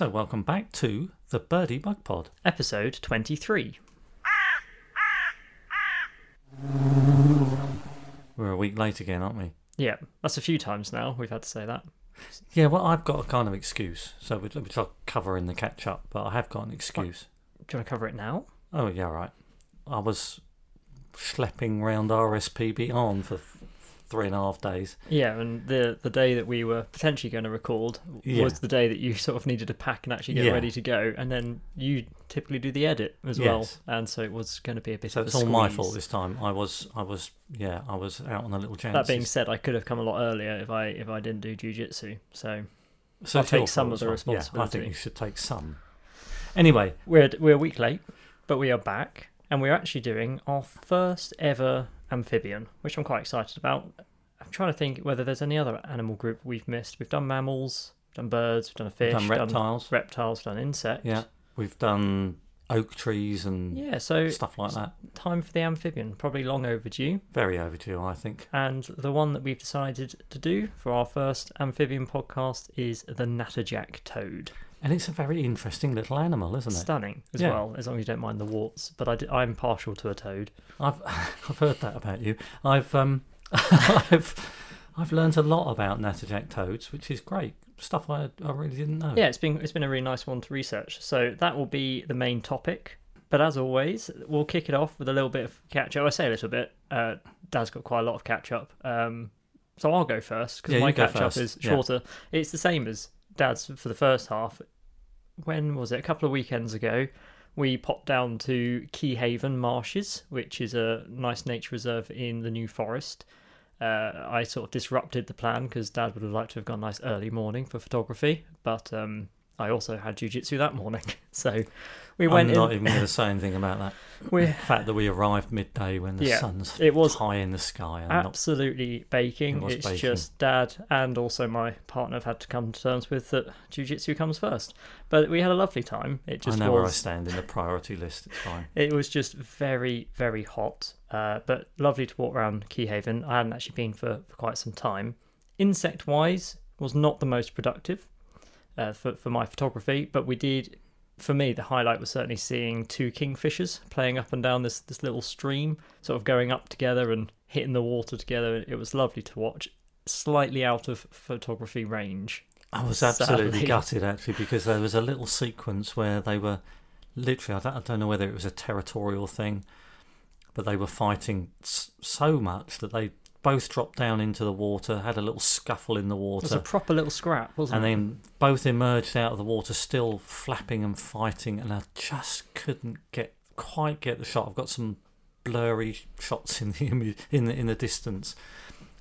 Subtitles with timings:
[0.00, 2.30] So, welcome back to the Birdie Bug Pod.
[2.42, 3.78] Episode 23.
[8.34, 9.52] We're a week late again, aren't we?
[9.76, 11.84] Yeah, that's a few times now we've had to say that.
[12.54, 15.52] Yeah, well, I've got a kind of excuse, so which, which I'll cover in the
[15.52, 17.26] catch up, but I have got an excuse.
[17.60, 18.46] Oh, do you want to cover it now?
[18.72, 19.32] Oh, yeah, right.
[19.86, 20.40] I was
[21.12, 23.38] schlepping round RSPB on for
[24.10, 24.96] three and a half days.
[25.08, 28.44] Yeah, and the the day that we were potentially going to record Yeah.
[28.44, 30.52] was the day that you sort of needed to pack and actually get Yeah.
[30.52, 34.32] ready to go, and then you typically do the edit as well, and so it
[34.32, 36.38] was going to be a bit So of it's a all my fault this time.
[36.42, 38.92] I was, I was, yeah, I was out on a little chance.
[38.92, 41.40] That being said, I could have come a lot earlier if I if I didn't
[41.40, 42.18] do jujitsu.
[42.34, 42.64] So
[43.24, 44.36] so I'll take some of the well.
[44.36, 45.76] Yeah, I think you should take some.
[46.56, 48.00] Anyway, we're we're a week late,
[48.48, 53.20] but we are back, and we're actually doing our first ever amphibian, which I'm quite
[53.20, 53.92] excited about.
[54.40, 56.98] I'm trying to think whether there's any other animal group we've missed.
[56.98, 59.92] We've done mammals, we've done birds, we've done a fish, we've done reptiles.
[59.92, 61.04] reptiles, done insects.
[61.04, 61.24] Yeah,
[61.56, 62.38] we've done
[62.70, 64.92] oak trees and Yeah, so stuff like that.
[65.14, 67.20] time for the amphibian, probably long overdue.
[67.32, 68.48] Very overdue, I think.
[68.52, 73.24] And the one that we've decided to do for our first amphibian podcast is the
[73.24, 74.52] natterjack toad.
[74.82, 76.76] And it's a very interesting little animal, isn't it?
[76.76, 77.50] Stunning as Yeah.
[77.50, 78.90] well, as long as you don't mind the warts.
[78.96, 80.50] But I am partial to a toad.
[80.78, 82.36] I've I've heard that about you.
[82.64, 84.34] I've um I've
[84.96, 88.98] I've learned a lot about natterjack toads, which is great stuff I I really didn't
[88.98, 89.14] know.
[89.16, 91.00] Yeah, it's been it's been a really nice one to research.
[91.02, 92.98] So that will be the main topic.
[93.28, 96.04] But as always, we'll kick it off with a little bit of catch up.
[96.04, 96.72] I say a little bit.
[96.90, 97.16] Uh,
[97.50, 98.72] Dad's got quite a lot of catch up.
[98.82, 99.30] Um,
[99.76, 101.36] so I'll go first because Yeah, my catch up first.
[101.36, 101.70] is Yeah.
[101.70, 102.02] shorter.
[102.32, 104.60] It's the same as Dad's for the first half.
[105.44, 105.98] When was it?
[105.98, 107.08] A couple of weekends ago,
[107.56, 112.68] we popped down to Keyhaven Marshes, which is a nice nature reserve in the New
[112.68, 113.24] Forest.
[113.80, 116.80] Uh, I sort of disrupted the plan because Dad would have liked to have gone
[116.80, 119.30] nice early morning for photography, but um,
[119.60, 121.62] I also had jujitsu that morning, so
[122.18, 122.56] we went in.
[122.56, 122.74] I'm went not in.
[122.76, 123.94] even going to say anything about that.
[124.30, 127.52] We The fact that we arrived midday when the Yeah, sun's it was high in
[127.52, 129.56] the sky and not absolutely baking.
[129.56, 130.00] It was it's baking.
[130.00, 134.14] just Dad and also my partner have had to come to terms with that jujitsu
[134.14, 134.74] comes first.
[135.08, 136.20] But we had a lovely time.
[136.26, 138.26] It just I know where I stand in the priority list.
[138.26, 138.66] It's fine.
[138.74, 143.26] It was just very, very hot, uh, but lovely to walk around Keyhaven.
[143.26, 145.14] I hadn't actually been for, for quite some time.
[145.56, 148.06] Insect wise, was not the most productive
[148.80, 150.78] uh, for, for my photography, but we did.
[151.18, 155.02] For me, the highlight was certainly seeing two kingfishers playing up and down this, this
[155.02, 158.64] little stream, sort of going up together and hitting the water together.
[158.66, 159.68] It was lovely to watch,
[160.06, 162.46] slightly out of photography range.
[162.72, 163.66] I was absolutely Sadly.
[163.66, 166.60] gutted actually because there was a little sequence where they were
[167.14, 169.64] literally, I don't, I don't know whether it was a territorial thing,
[170.54, 173.10] but they were fighting so much that they
[173.42, 176.44] both dropped down into the water, had a little scuffle in the water.
[176.44, 177.92] It was a proper little scrap, wasn't and it?
[177.92, 182.52] And then both emerged out of the water still flapping and fighting, and I just
[182.54, 184.48] couldn't get quite get the shot.
[184.48, 184.96] I've got some
[185.44, 188.34] blurry shots in the image in the in the distance.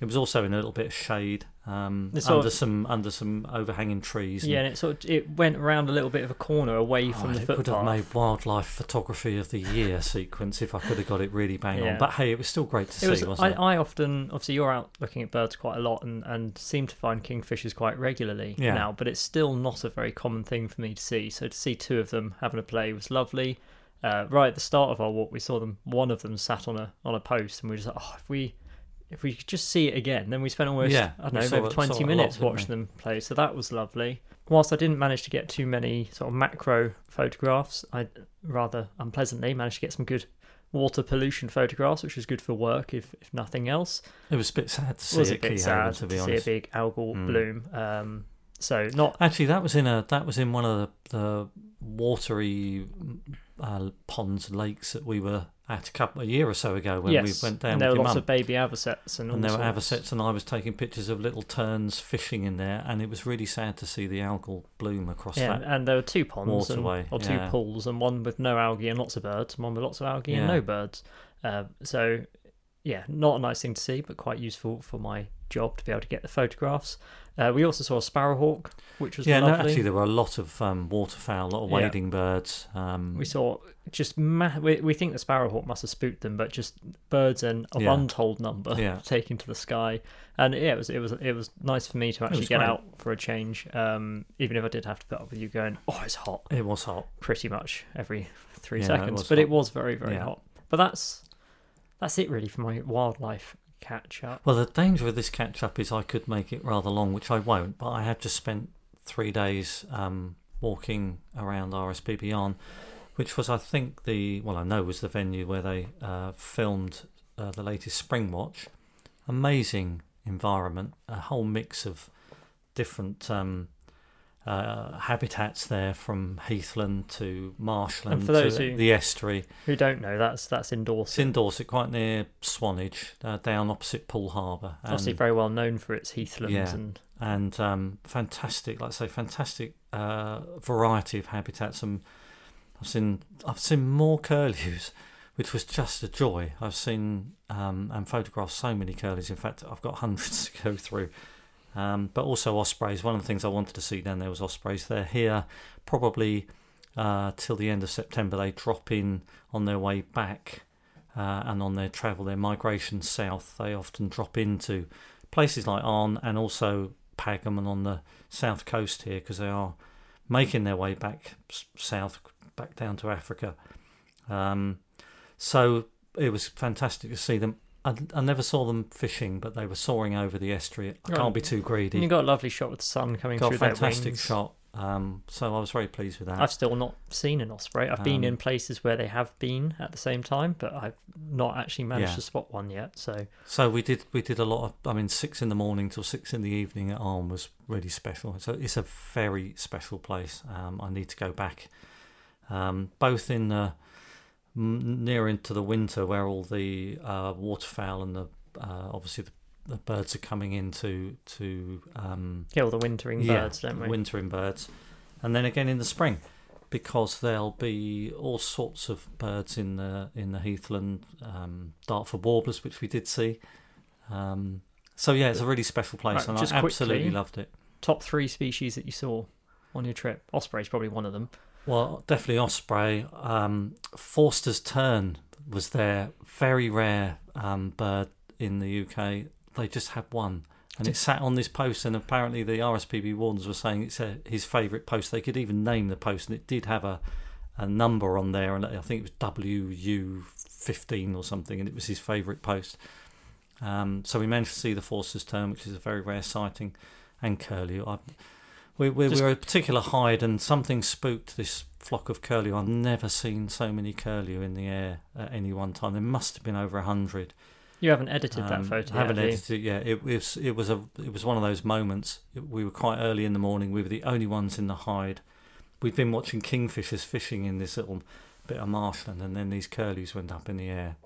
[0.02, 3.46] It was also in a little bit of shade, um, under of- some under some
[3.52, 4.44] overhanging trees.
[4.44, 6.76] and- Yeah, and it sort of it went around a little bit of a corner
[6.78, 10.74] away Oh, from the it would have made wildlife photography of the year sequence if
[10.74, 11.92] I could have got it really bang Yeah.
[11.94, 11.98] on.
[11.98, 13.60] But hey, it was still great to It see, was, wasn't I, it?
[13.60, 16.96] I often, obviously, you're out looking at birds quite a lot and, and seem to
[16.96, 18.74] find kingfishers quite regularly Yeah.
[18.76, 21.30] now, but it's still not a very common thing for me to see.
[21.30, 23.60] So to see two of them having a play was lovely.
[24.02, 25.78] Uh, right at the start of our walk, we saw them.
[25.84, 28.14] One of them sat on a on a post, and we were just like, oh,
[28.18, 28.56] if we
[29.12, 31.58] if we could just see it again, then we spent almost Yeah, I don't know
[31.58, 33.20] over it- twenty it lot, minutes didn't watching them play.
[33.20, 34.22] So that was lovely.
[34.50, 38.08] Whilst I didn't manage to get too many sort of macro photographs, I
[38.44, 40.26] rather unpleasantly managed to get some good
[40.72, 44.02] water pollution photographs, which was good for work, if if nothing else.
[44.32, 46.36] It was a bit sad to It see was a bit sad to be see
[46.36, 47.28] a big algal Mm.
[47.28, 47.66] bloom.
[47.74, 48.26] Um,
[48.60, 51.50] so not Actually, that was in a that was in one of the, the
[51.82, 52.86] watery
[53.60, 57.14] uh, ponds, lakes that we were at a couple a year or so ago when
[57.14, 58.18] yes, we went down and there were lots mum.
[58.18, 61.22] of baby avocets and, and there all were avocets, and I was taking pictures of
[61.22, 65.08] little terns fishing in there, and it was really sad to see the algal bloom
[65.10, 65.68] across Yeah, that.
[65.68, 67.50] and there were two ponds and, or two yeah.
[67.50, 70.08] pools, and one with no algae and lots of birds, and one with lots of
[70.08, 71.04] algae and no birds.
[71.44, 72.26] Uh, so,
[72.84, 75.92] yeah, not a nice thing to see, but quite useful for my job to be
[75.92, 76.98] able to get the photographs.
[77.38, 79.70] Uh, we also saw a sparrowhawk, which was Yeah, no, lovely.
[79.70, 81.76] actually, there were a lot of um, waterfowl, a lot of Yeah.
[81.78, 82.68] wading birds.
[82.76, 83.58] Um, we saw
[83.92, 86.76] just ma- we, we think the sparrowhawk must have spooked them, but just
[87.10, 87.94] birds in of Yeah.
[87.94, 89.00] untold number Yeah.
[89.04, 90.02] taken to the sky,
[90.38, 92.58] and yeah, it was it was it was nice for me to actually was get
[92.58, 92.68] great.
[92.68, 95.48] out for a change, um, even if I did have to put up with you
[95.48, 97.08] going, oh, it's hot, it was hot.
[97.22, 99.42] pretty much every three Yeah, it seconds, was but hot.
[99.44, 100.26] it was very very Yeah.
[100.26, 100.42] hot.
[100.70, 101.24] But that's
[102.00, 104.42] that's it really for my wildlife catch up.
[104.46, 107.32] Well, the danger of this catch up is I could make it rather long, which
[107.32, 107.78] I won't.
[107.78, 108.70] But I have just spent
[109.04, 112.56] three days um, walking around RSPB Arne,
[113.16, 117.02] which was I think the well I know was the venue where they uh, filmed
[117.38, 118.68] uh, the latest Springwatch.
[119.28, 122.10] Amazing environment, a whole mix of
[122.76, 123.68] different um,
[124.50, 129.46] uh, habitats there, from heathland to marshland and for those to who- the estuary.
[129.66, 131.20] Who don't know, that's that's in It's Dorset.
[131.20, 134.78] in Dorset, quite near Swanage, uh, down opposite Poole Harbour.
[134.84, 136.74] Obviously, very well known for its heathlands Yeah.
[136.74, 141.84] and and um, fantastic, like I say, fantastic uh, variety of habitats.
[141.84, 142.02] And
[142.82, 144.92] I've seen I've seen more curlews,
[145.36, 146.54] which was just a joy.
[146.60, 149.30] I've seen um, and photographed so many curlews.
[149.30, 151.10] In fact, I've got hundreds to go through.
[151.80, 153.06] Um, but also ospreys.
[153.06, 154.88] One of the things I wanted to see down there was ospreys.
[154.88, 155.46] They're here
[155.86, 156.46] probably
[156.98, 158.36] uh, till the end of September.
[158.36, 159.22] They drop in
[159.54, 160.64] on their way back
[161.16, 163.56] uh, and on their travel, their migration south.
[163.58, 164.88] They often drop into
[165.32, 169.76] places like Arne and also Pagham and on the south coast here because they are
[170.28, 171.36] making their way back
[171.78, 172.20] south,
[172.58, 173.56] back down to Africa.
[174.30, 174.80] Um,
[175.38, 175.86] so
[176.18, 177.56] it was fantastic to see them.
[177.86, 180.96] I, I never saw them fishing, but they were soaring over the estuary.
[181.06, 182.00] I can't be too greedy.
[182.00, 184.22] you got a lovely shot with the sun coming Got a through their fantastic wings.
[184.22, 184.54] shot.
[184.76, 186.40] Um, so I was very pleased with that.
[186.40, 187.90] I've still not seen an osprey.
[187.90, 190.94] I've been Um, in places where they have been at the same time, but I've
[191.32, 192.16] not actually managed Yeah.
[192.16, 192.98] to spot one yet.
[193.00, 195.90] So So we did we did a lot of I mean six in the morning
[195.90, 198.38] till six in the evening at Arne was really special.
[198.40, 198.84] So it's a
[199.14, 200.44] very special place.
[200.48, 201.68] Um, I need to go back,
[202.50, 203.74] um, both in the
[204.60, 208.28] near into the winter where all the uh, waterfowl and the
[208.60, 209.32] uh, obviously the,
[209.68, 213.88] the birds are coming into to um, kill the wintering yeah, birds, don't we?
[213.88, 214.68] wintering birds,
[215.22, 216.20] and then again in the spring,
[216.70, 222.64] because there'll be all sorts of birds in the in the heathland, um, Dartford warblers,
[222.64, 223.40] which we did see.
[224.10, 224.62] Um,
[224.96, 227.50] so yeah, it's a really special place, Right, and I absolutely quickly- loved it.
[227.82, 229.24] Top three species that you saw
[229.74, 230.24] on your trip.
[230.34, 231.30] Osprey's probably one of them.
[231.70, 233.06] Well, definitely osprey.
[233.14, 238.08] Um, Forster's tern was their very rare um, bird
[238.40, 239.26] in the UK.
[239.56, 240.48] They just had one,
[240.80, 241.86] and it sat on this post.
[241.86, 245.12] And apparently, the RSPB wardens were saying it's a, his favourite post.
[245.12, 247.00] They could even name the post, and it did have a
[247.56, 251.76] a number on there, and I think it was WU fifteen or something, and it
[251.76, 252.78] was his favourite post.
[253.62, 256.74] Um, so we managed to see the Forster's tern, which is a very rare sighting,
[257.22, 257.84] and curlew.
[257.86, 258.00] I,
[258.80, 262.58] we, we, Just- we were a particular hide, and something spooked this flock of curlew.
[262.58, 265.94] I've never seen so many curlew in the air at any one time.
[265.94, 267.34] There must have been over a hundred.
[267.82, 268.94] You haven't edited that Um, photo.
[268.94, 269.34] I haven't yet, have you?
[269.34, 269.88] edited it yet.
[269.88, 272.20] It was it was a it was one of those moments.
[272.36, 273.72] We were quite early in the morning.
[273.72, 275.22] We were the only ones in the hide.
[275.82, 278.02] We'd been watching kingfishers fishing in this little
[278.48, 280.98] bit of marshland, and then these curlews went up in the air.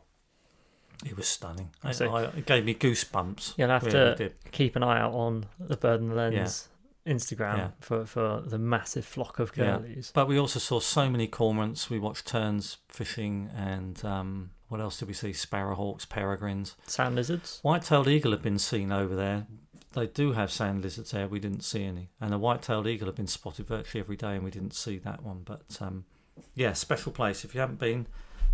[1.06, 1.70] It was stunning.
[1.84, 3.54] I, So- I, it gave me goosebumps.
[3.58, 4.34] You'll have Really to did.
[4.52, 6.70] keep an eye out on the Bird in the Lens
[7.05, 7.67] Instagram Yeah.
[7.81, 9.77] for, for the massive flock of Yeah.
[9.77, 10.11] curlews.
[10.13, 11.89] But we also saw so many cormorants.
[11.89, 15.31] We watched terns fishing, and um, what else did we see?
[15.31, 16.75] Sparrowhawks, peregrines.
[16.88, 17.59] Sand lizards.
[17.61, 19.47] White-tailed eagle have been seen over there.
[19.94, 21.27] They do have sand lizards there.
[21.27, 24.44] We didn't see any, and a white-tailed eagle have been spotted virtually every day, and
[24.44, 25.41] we didn't see that one.
[25.45, 26.05] But um,
[26.55, 27.44] yeah, special place.
[27.45, 28.07] If you haven't been,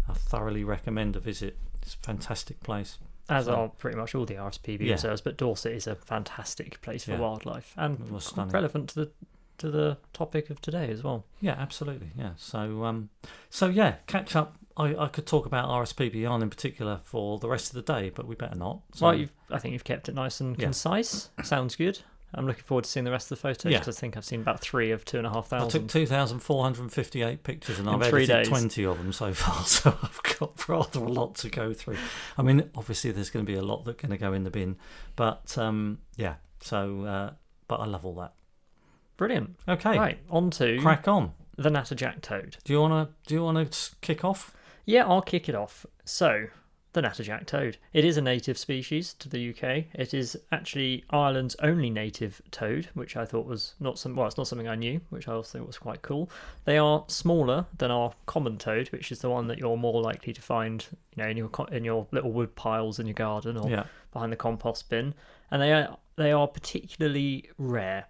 [0.10, 1.58] I thoroughly recommend a visit.
[1.82, 2.98] It's a fantastic place.
[3.30, 4.94] As So- are pretty much all the RSPB Yeah.
[4.94, 7.20] reserves, but Dorset is a fantastic place for Yeah.
[7.20, 8.52] wildlife and It was stunning.
[8.52, 9.12] relevant to the
[9.60, 11.26] to the topic of today as well.
[11.42, 12.12] Yeah, absolutely.
[12.18, 12.32] Yeah.
[12.38, 13.10] So, um,
[13.50, 14.56] so yeah, catch up.
[14.78, 18.10] I, I could talk about RSPB Arne in particular for the rest of the day,
[18.10, 18.80] but we better not.
[18.94, 20.64] So, well, you've, I think you've kept it nice and Yeah.
[20.68, 21.30] concise.
[21.44, 22.00] Sounds good.
[22.34, 23.80] I'm looking forward to seeing the rest of the photos Yeah.
[23.80, 25.68] because I think I've seen about three of two and a half thousand.
[25.68, 28.48] I took 2,458 pictures and In I've three edited days.
[28.50, 31.98] 20 of them so far, so I've got rather a lot to go through.
[32.38, 34.52] I mean, obviously, there's going to be a lot that's going to go in the
[34.52, 34.78] bin,
[35.16, 37.32] but um, yeah, so, uh,
[37.68, 38.34] but I love all that.
[39.18, 39.56] Brilliant.
[39.68, 41.34] Okay, Right, on to crack on.
[41.58, 42.58] the Natterjack toad.
[42.64, 44.54] Do you want to do you want to kick off?
[44.86, 45.86] Yeah, I'll kick it off.
[46.06, 46.46] So,
[47.00, 47.78] the Natterjack toad.
[47.94, 49.86] It is a native species to the UK.
[49.94, 54.16] It is actually Ireland's only native toad, which I thought was not some.
[54.16, 56.30] Well, it's not something I knew, which I also thought was quite cool.
[56.66, 60.34] They are smaller than our common toad, which is the one that you're more likely
[60.34, 63.70] to find, you know, in your in your little wood piles in your garden or
[63.70, 65.14] Yeah, behind the compost bin,
[65.52, 68.06] and they are they are particularly rare.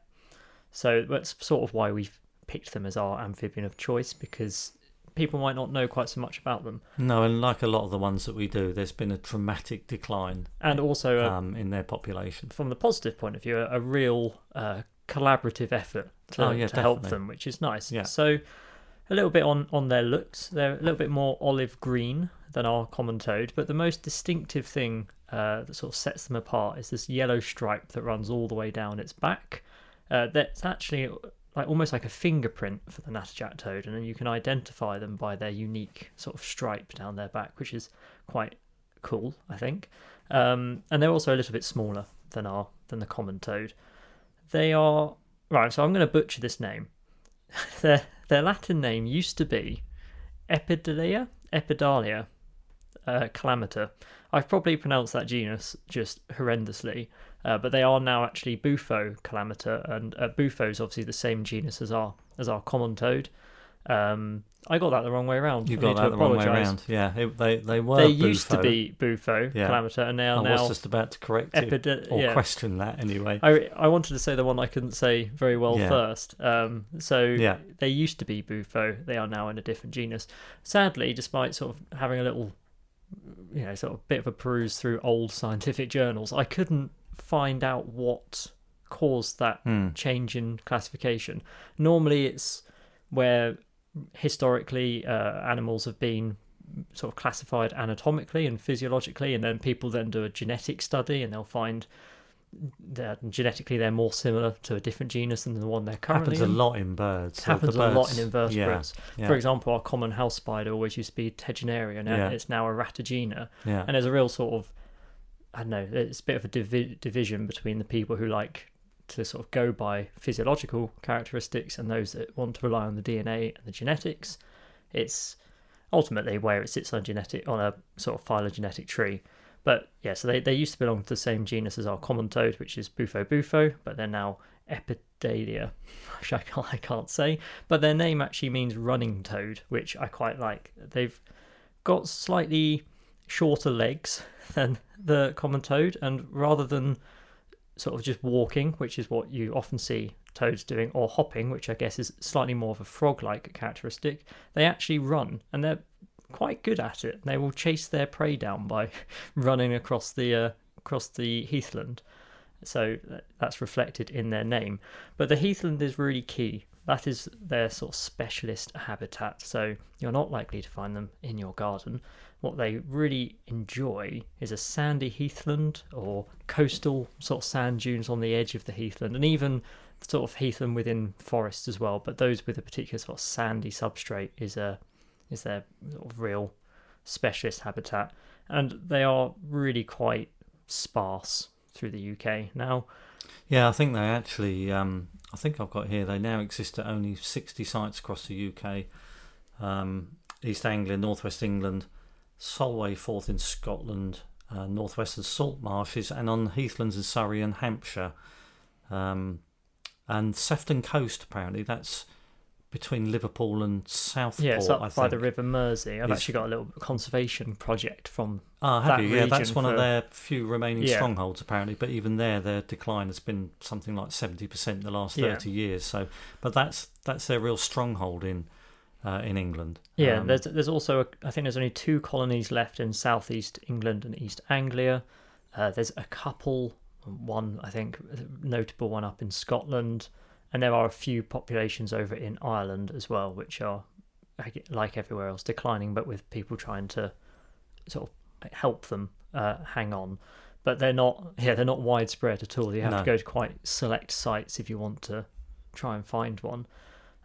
[0.71, 4.71] So that's sort of why we've picked them as our amphibian of choice because
[5.19, 7.91] people might not know quite so much about them, no, and like a lot of
[7.91, 11.69] the ones that we do, there's been a dramatic decline and also uh, um, in
[11.69, 12.49] their population.
[12.49, 16.67] from the positive point of view, a, a real uh, collaborative effort to, Oh, yeah,
[16.67, 17.91] to help them, which is nice.
[17.91, 18.03] Yeah.
[18.03, 18.37] So
[19.09, 22.65] a little bit on on their looks, they're a little bit more olive green than
[22.65, 26.79] our common toad, but the most distinctive thing uh, that sort of sets them apart
[26.79, 29.63] is this yellow stripe that runs all the way down its back.
[30.09, 31.07] Uh, that's actually
[31.59, 35.17] like almost like a fingerprint for the natterjack toad, and then you can identify them
[35.17, 37.89] by their unique sort of stripe down their back, which is
[38.27, 38.55] quite
[39.01, 39.89] cool, I think.
[40.31, 43.73] Um, and they're also a little bit smaller than our than the common toad.
[44.51, 45.15] They are
[45.49, 45.73] right.
[45.73, 46.87] So I'm going to butcher this name.
[47.81, 49.83] their their Latin name used to be
[50.49, 52.27] Epidalea, Epidalea,
[53.05, 53.91] uh, calamita.
[54.31, 57.07] I've probably pronounced that genus just horrendously,
[57.43, 61.43] uh, but they are now actually Bufo calamita, and uh, Bufo is obviously the same
[61.43, 63.29] genus as our as our common toad.
[63.87, 65.69] Um, I got that the wrong way around.
[65.69, 66.83] You got that the wrong way around.
[66.87, 67.97] Yeah, it, they they were.
[67.97, 69.67] They used to be Bufo Yeah.
[69.67, 72.33] calamita, and they are I are was just about to correct you or yeah.
[72.33, 73.39] question that anyway.
[73.41, 75.89] I, I wanted to say the one I couldn't say very well Yeah.
[75.89, 76.35] first.
[76.41, 77.57] Um, so Yeah.
[77.79, 78.97] they used to be Bufo.
[79.05, 80.27] They are now in a different genus.
[80.61, 82.51] Sadly, despite sort of having a little,
[83.53, 86.91] you know, sort of a bit of a peruse through old scientific journals, I couldn't
[87.15, 88.51] find out what
[88.89, 89.89] caused that Hmm.
[89.93, 91.41] change in classification.
[91.77, 92.63] Normally, it's
[93.09, 93.57] where
[94.13, 96.37] historically uh, animals have been
[96.93, 101.33] sort of classified anatomically and physiologically, and then people then do a genetic study and
[101.33, 101.87] they'll find
[102.93, 106.51] that genetically they're more similar to a different genus than the one they're currently happens
[106.51, 107.43] a lot in birds.
[107.43, 108.93] Happens the a lot in invertebrates.
[109.17, 112.29] Yeah, For example, our common house spider always used to be Tegenaria, now Yeah.
[112.29, 112.73] it's now a
[113.65, 114.73] yeah, And there's a real sort of,
[115.53, 118.71] I don't know, it's a bit of a divi- division between the people who like
[119.09, 123.01] to sort of go by physiological characteristics and those that want to rely on the
[123.01, 124.37] DNA and the genetics.
[124.93, 125.35] It's
[125.91, 129.21] ultimately where it sits on genetic on a sort of phylogenetic tree.
[129.63, 132.29] But yeah, so they, they used to belong to the same genus as our common
[132.29, 134.37] toad, which is Bufo bufo, but they're now
[134.69, 135.71] Epidalea,
[136.19, 137.39] which I can't, I can't say.
[137.67, 140.73] But their name actually means running toad, which I quite like.
[140.77, 141.19] They've
[141.83, 142.83] got slightly
[143.27, 144.23] shorter legs
[144.53, 146.97] than the common toad, and rather than
[147.75, 151.69] sort of just walking, which is what you often see toads doing, or hopping, which
[151.69, 155.79] I guess is slightly more of a frog like characteristic, they actually run, and they're
[156.31, 157.21] quite good at it.
[157.23, 158.89] They will chase their prey down by
[159.35, 162.01] running across the uh, across the heathland.
[162.63, 162.97] So
[163.39, 164.79] that's reflected in their name.
[165.17, 166.65] But the heathland is really key.
[166.85, 169.41] That is their sort of specialist habitat.
[169.41, 172.01] So you're not likely to find them in your garden.
[172.41, 178.21] What they really enjoy is a sandy heathland or coastal sort of sand dunes on
[178.21, 179.61] the edge of the heathland, and even
[180.07, 181.99] sort of heathland within forests as well.
[181.99, 184.79] But those with a particular sort of sandy substrate is a
[185.29, 186.53] is their sort of real
[187.03, 188.13] specialist habitat,
[188.47, 190.29] and they are really quite
[190.67, 192.85] sparse through the UK now.
[193.47, 193.67] yeah.
[193.67, 194.71] I think they actually.
[194.71, 196.05] Um, I think I've got here.
[196.05, 198.85] They now exist at only sixty sites across the UK,
[199.63, 201.85] um, East Anglia, Northwest England,
[202.37, 208.13] Solway Firth in Scotland, uh, northwestern salt marshes, and on heathlands in Surrey and Hampshire,
[208.89, 209.39] um,
[210.07, 211.23] and Sefton Coast.
[211.23, 212.05] Apparently, that's
[212.71, 214.45] between Liverpool and Southport.
[214.45, 215.09] Yeah, it's up I by think.
[215.11, 215.93] the River Mersey.
[215.99, 219.15] I've It's- actually got a little conservation project from Ah, have that you?
[219.15, 220.95] Yeah, that's one of their few remaining Yeah.
[220.97, 221.73] strongholds, apparently.
[221.75, 225.33] But even there, their decline has been something like seventy percent in the last Yeah.
[225.33, 225.83] thirty years.
[225.85, 226.07] So,
[226.41, 228.45] but that's that's their real stronghold in
[229.03, 229.79] uh, in England.
[229.95, 233.57] Yeah, Um, there's there's also a, I think there's only two colonies left in southeast
[233.67, 235.03] England and East Anglia.
[235.55, 237.97] Uh, there's a couple, one I think
[238.43, 240.09] notable one up in Scotland,
[240.53, 243.83] and there are a few populations over in Ireland as well, which are
[244.69, 247.11] like everywhere else declining, but with people trying to
[247.87, 248.09] sort
[248.43, 250.17] of help them uh, hang on.
[250.63, 252.73] But they're not, yeah, they're not widespread at all.
[252.75, 252.97] You have No.
[252.99, 255.25] to go to quite select sites if you want to
[255.73, 256.65] try and find one.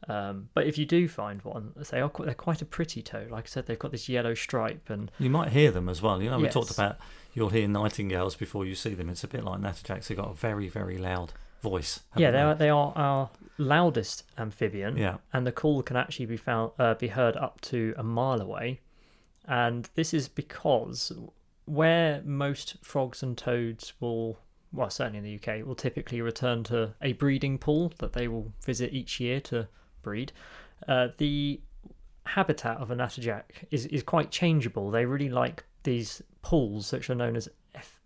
[0.08, 3.30] Um, but if you do find one, they are quite, they're quite a pretty toad.
[3.30, 6.22] Like I said, they've got this yellow stripe, and you might hear them as well.
[6.22, 6.98] You know, we talked about
[7.32, 9.08] you'll hear nightingales before you see them.
[9.08, 10.08] It's a bit like natterjacks.
[10.08, 11.32] They've got a very very loud
[11.70, 12.00] voice.
[12.16, 16.26] yeah, haven't they are they are our loudest amphibian, Yeah, and the call can actually
[16.26, 18.80] be found uh, be heard up to a mile away.
[19.46, 21.12] And this is because
[21.66, 24.38] where most frogs and toads will,
[24.72, 28.52] well, certainly in the UK, will typically return to a breeding pool that they will
[28.64, 29.68] visit each year to
[30.02, 30.32] breed.
[30.88, 31.60] Uh, the
[32.26, 34.90] habitat of a natterjack is, is quite changeable.
[34.90, 37.48] They really like these pools, which are known as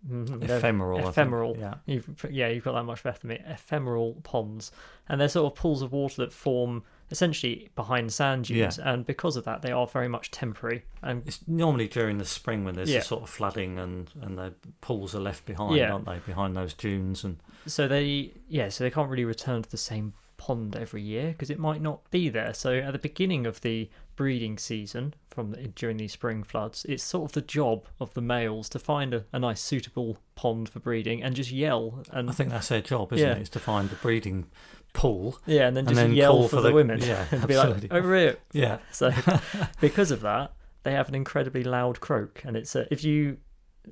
[0.07, 0.99] mm, they're ephemeral.
[0.99, 1.11] I think.
[1.13, 1.57] ephemeral.
[1.59, 3.39] Yeah, You've, yeah, you've got that much better than me.
[3.45, 4.71] Ephemeral ponds,
[5.07, 9.35] and they're sort of pools of water that form essentially behind sand dunes, and because
[9.35, 10.83] of that, they are very much temporary.
[11.01, 12.99] And it's normally during the spring when there's Yeah.
[12.99, 15.91] a sort of flooding and and the pools are left behind, Yeah.
[15.93, 16.19] aren't they?
[16.19, 20.13] Behind those dunes and so they, yeah, so they can't really return to the same
[20.39, 22.53] pond every year because it might not be there.
[22.55, 27.03] So at the beginning of the breeding season, from the, during these spring floods, it's
[27.03, 30.79] sort of the job of the males to find a, a nice suitable pond for
[30.79, 33.35] breeding and just yell and I think that's their job, isn't Yeah.
[33.35, 33.41] it?
[33.43, 34.47] Is to find the breeding
[34.93, 35.37] pool.
[35.45, 36.99] Yeah, and then and just then yell for, for the, women.
[37.01, 38.37] yeah, and be like, over here.
[38.53, 39.11] yeah So
[39.81, 40.53] because of that,
[40.83, 43.37] they have an incredibly loud croak, and it's uh, if you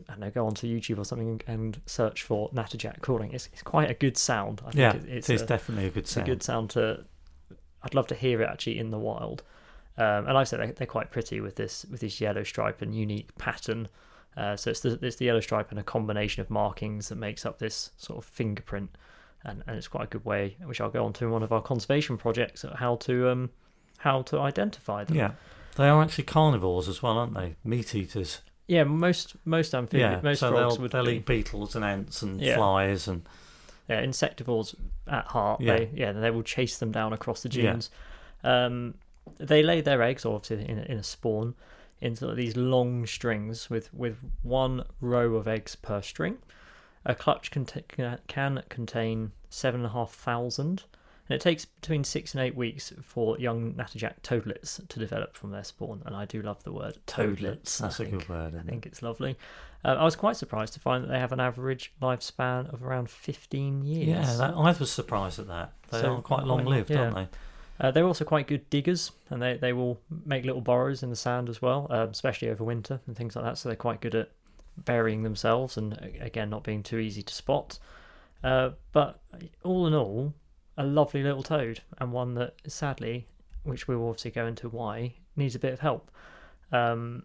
[0.07, 3.61] I don't know go onto YouTube or something and search for Natterjack calling, it's, it's
[3.63, 4.61] quite a good sound.
[4.65, 6.43] I think yeah it- it's it is a, definitely a good it's a sound good
[6.43, 7.03] sound to.
[7.83, 9.43] I'd love to hear it actually in the wild.
[9.97, 12.81] Um, and like I said, they- they're quite pretty with this with this yellow stripe
[12.81, 13.87] and unique pattern.
[14.35, 17.43] Uh, so it's the, it's the yellow stripe and a combination of markings that makes
[17.45, 18.91] up this sort of fingerprint,
[19.43, 21.51] and, and it's quite a good way, which I'll go on to in one of
[21.51, 23.49] our conservation projects, how to um
[23.99, 25.15] how to identify them.
[25.17, 25.31] yeah
[25.75, 30.21] they are actually carnivores as well aren't they meat eaters Yeah, most most amphibians, yeah
[30.21, 31.15] most so frogs they'll, would they'll be.
[31.17, 32.55] eat beetles and ants and Yeah.
[32.57, 33.23] flies and
[33.89, 34.75] Yeah, insectivores
[35.07, 35.61] at heart.
[35.61, 35.77] Yeah.
[35.77, 37.71] They yeah, they will chase them down across the Yeah.
[37.71, 37.89] dunes.
[38.43, 38.95] Um,
[39.37, 41.55] they lay their eggs, obviously in a, in a spawn,
[42.01, 46.37] into these long strings with with one row of eggs per string.
[47.05, 47.83] A clutch can, t-
[48.27, 50.83] can contain seven and a half thousand,
[51.29, 55.51] and it takes between six and eight weeks for young natterjack toadlets to develop from
[55.51, 56.01] their spawn.
[56.05, 57.77] And I do love the word toadlets.
[57.79, 58.21] that's I a think.
[58.21, 58.71] good word I isn't it?
[58.71, 59.35] think it's lovely.
[59.85, 63.09] Uh, I was quite surprised to find that they have an average lifespan of around
[63.09, 64.07] 15 years.
[64.07, 67.15] yeah that, i was surprised at that they So are quite long lived long- aren't
[67.15, 67.37] they
[67.79, 71.15] Uh, they're also quite good diggers, and they, they will make little burrows in the
[71.15, 73.55] sand as well, um, especially over winter and things like that.
[73.59, 74.31] So they're quite good at
[74.83, 77.77] burying themselves, and again, not being too easy to spot.
[78.43, 79.19] Uh, but
[79.63, 80.33] all in all,
[80.77, 83.27] a lovely little toad, and one that sadly,
[83.63, 86.11] which we will obviously go into why, needs a bit of help.
[86.71, 87.23] Um,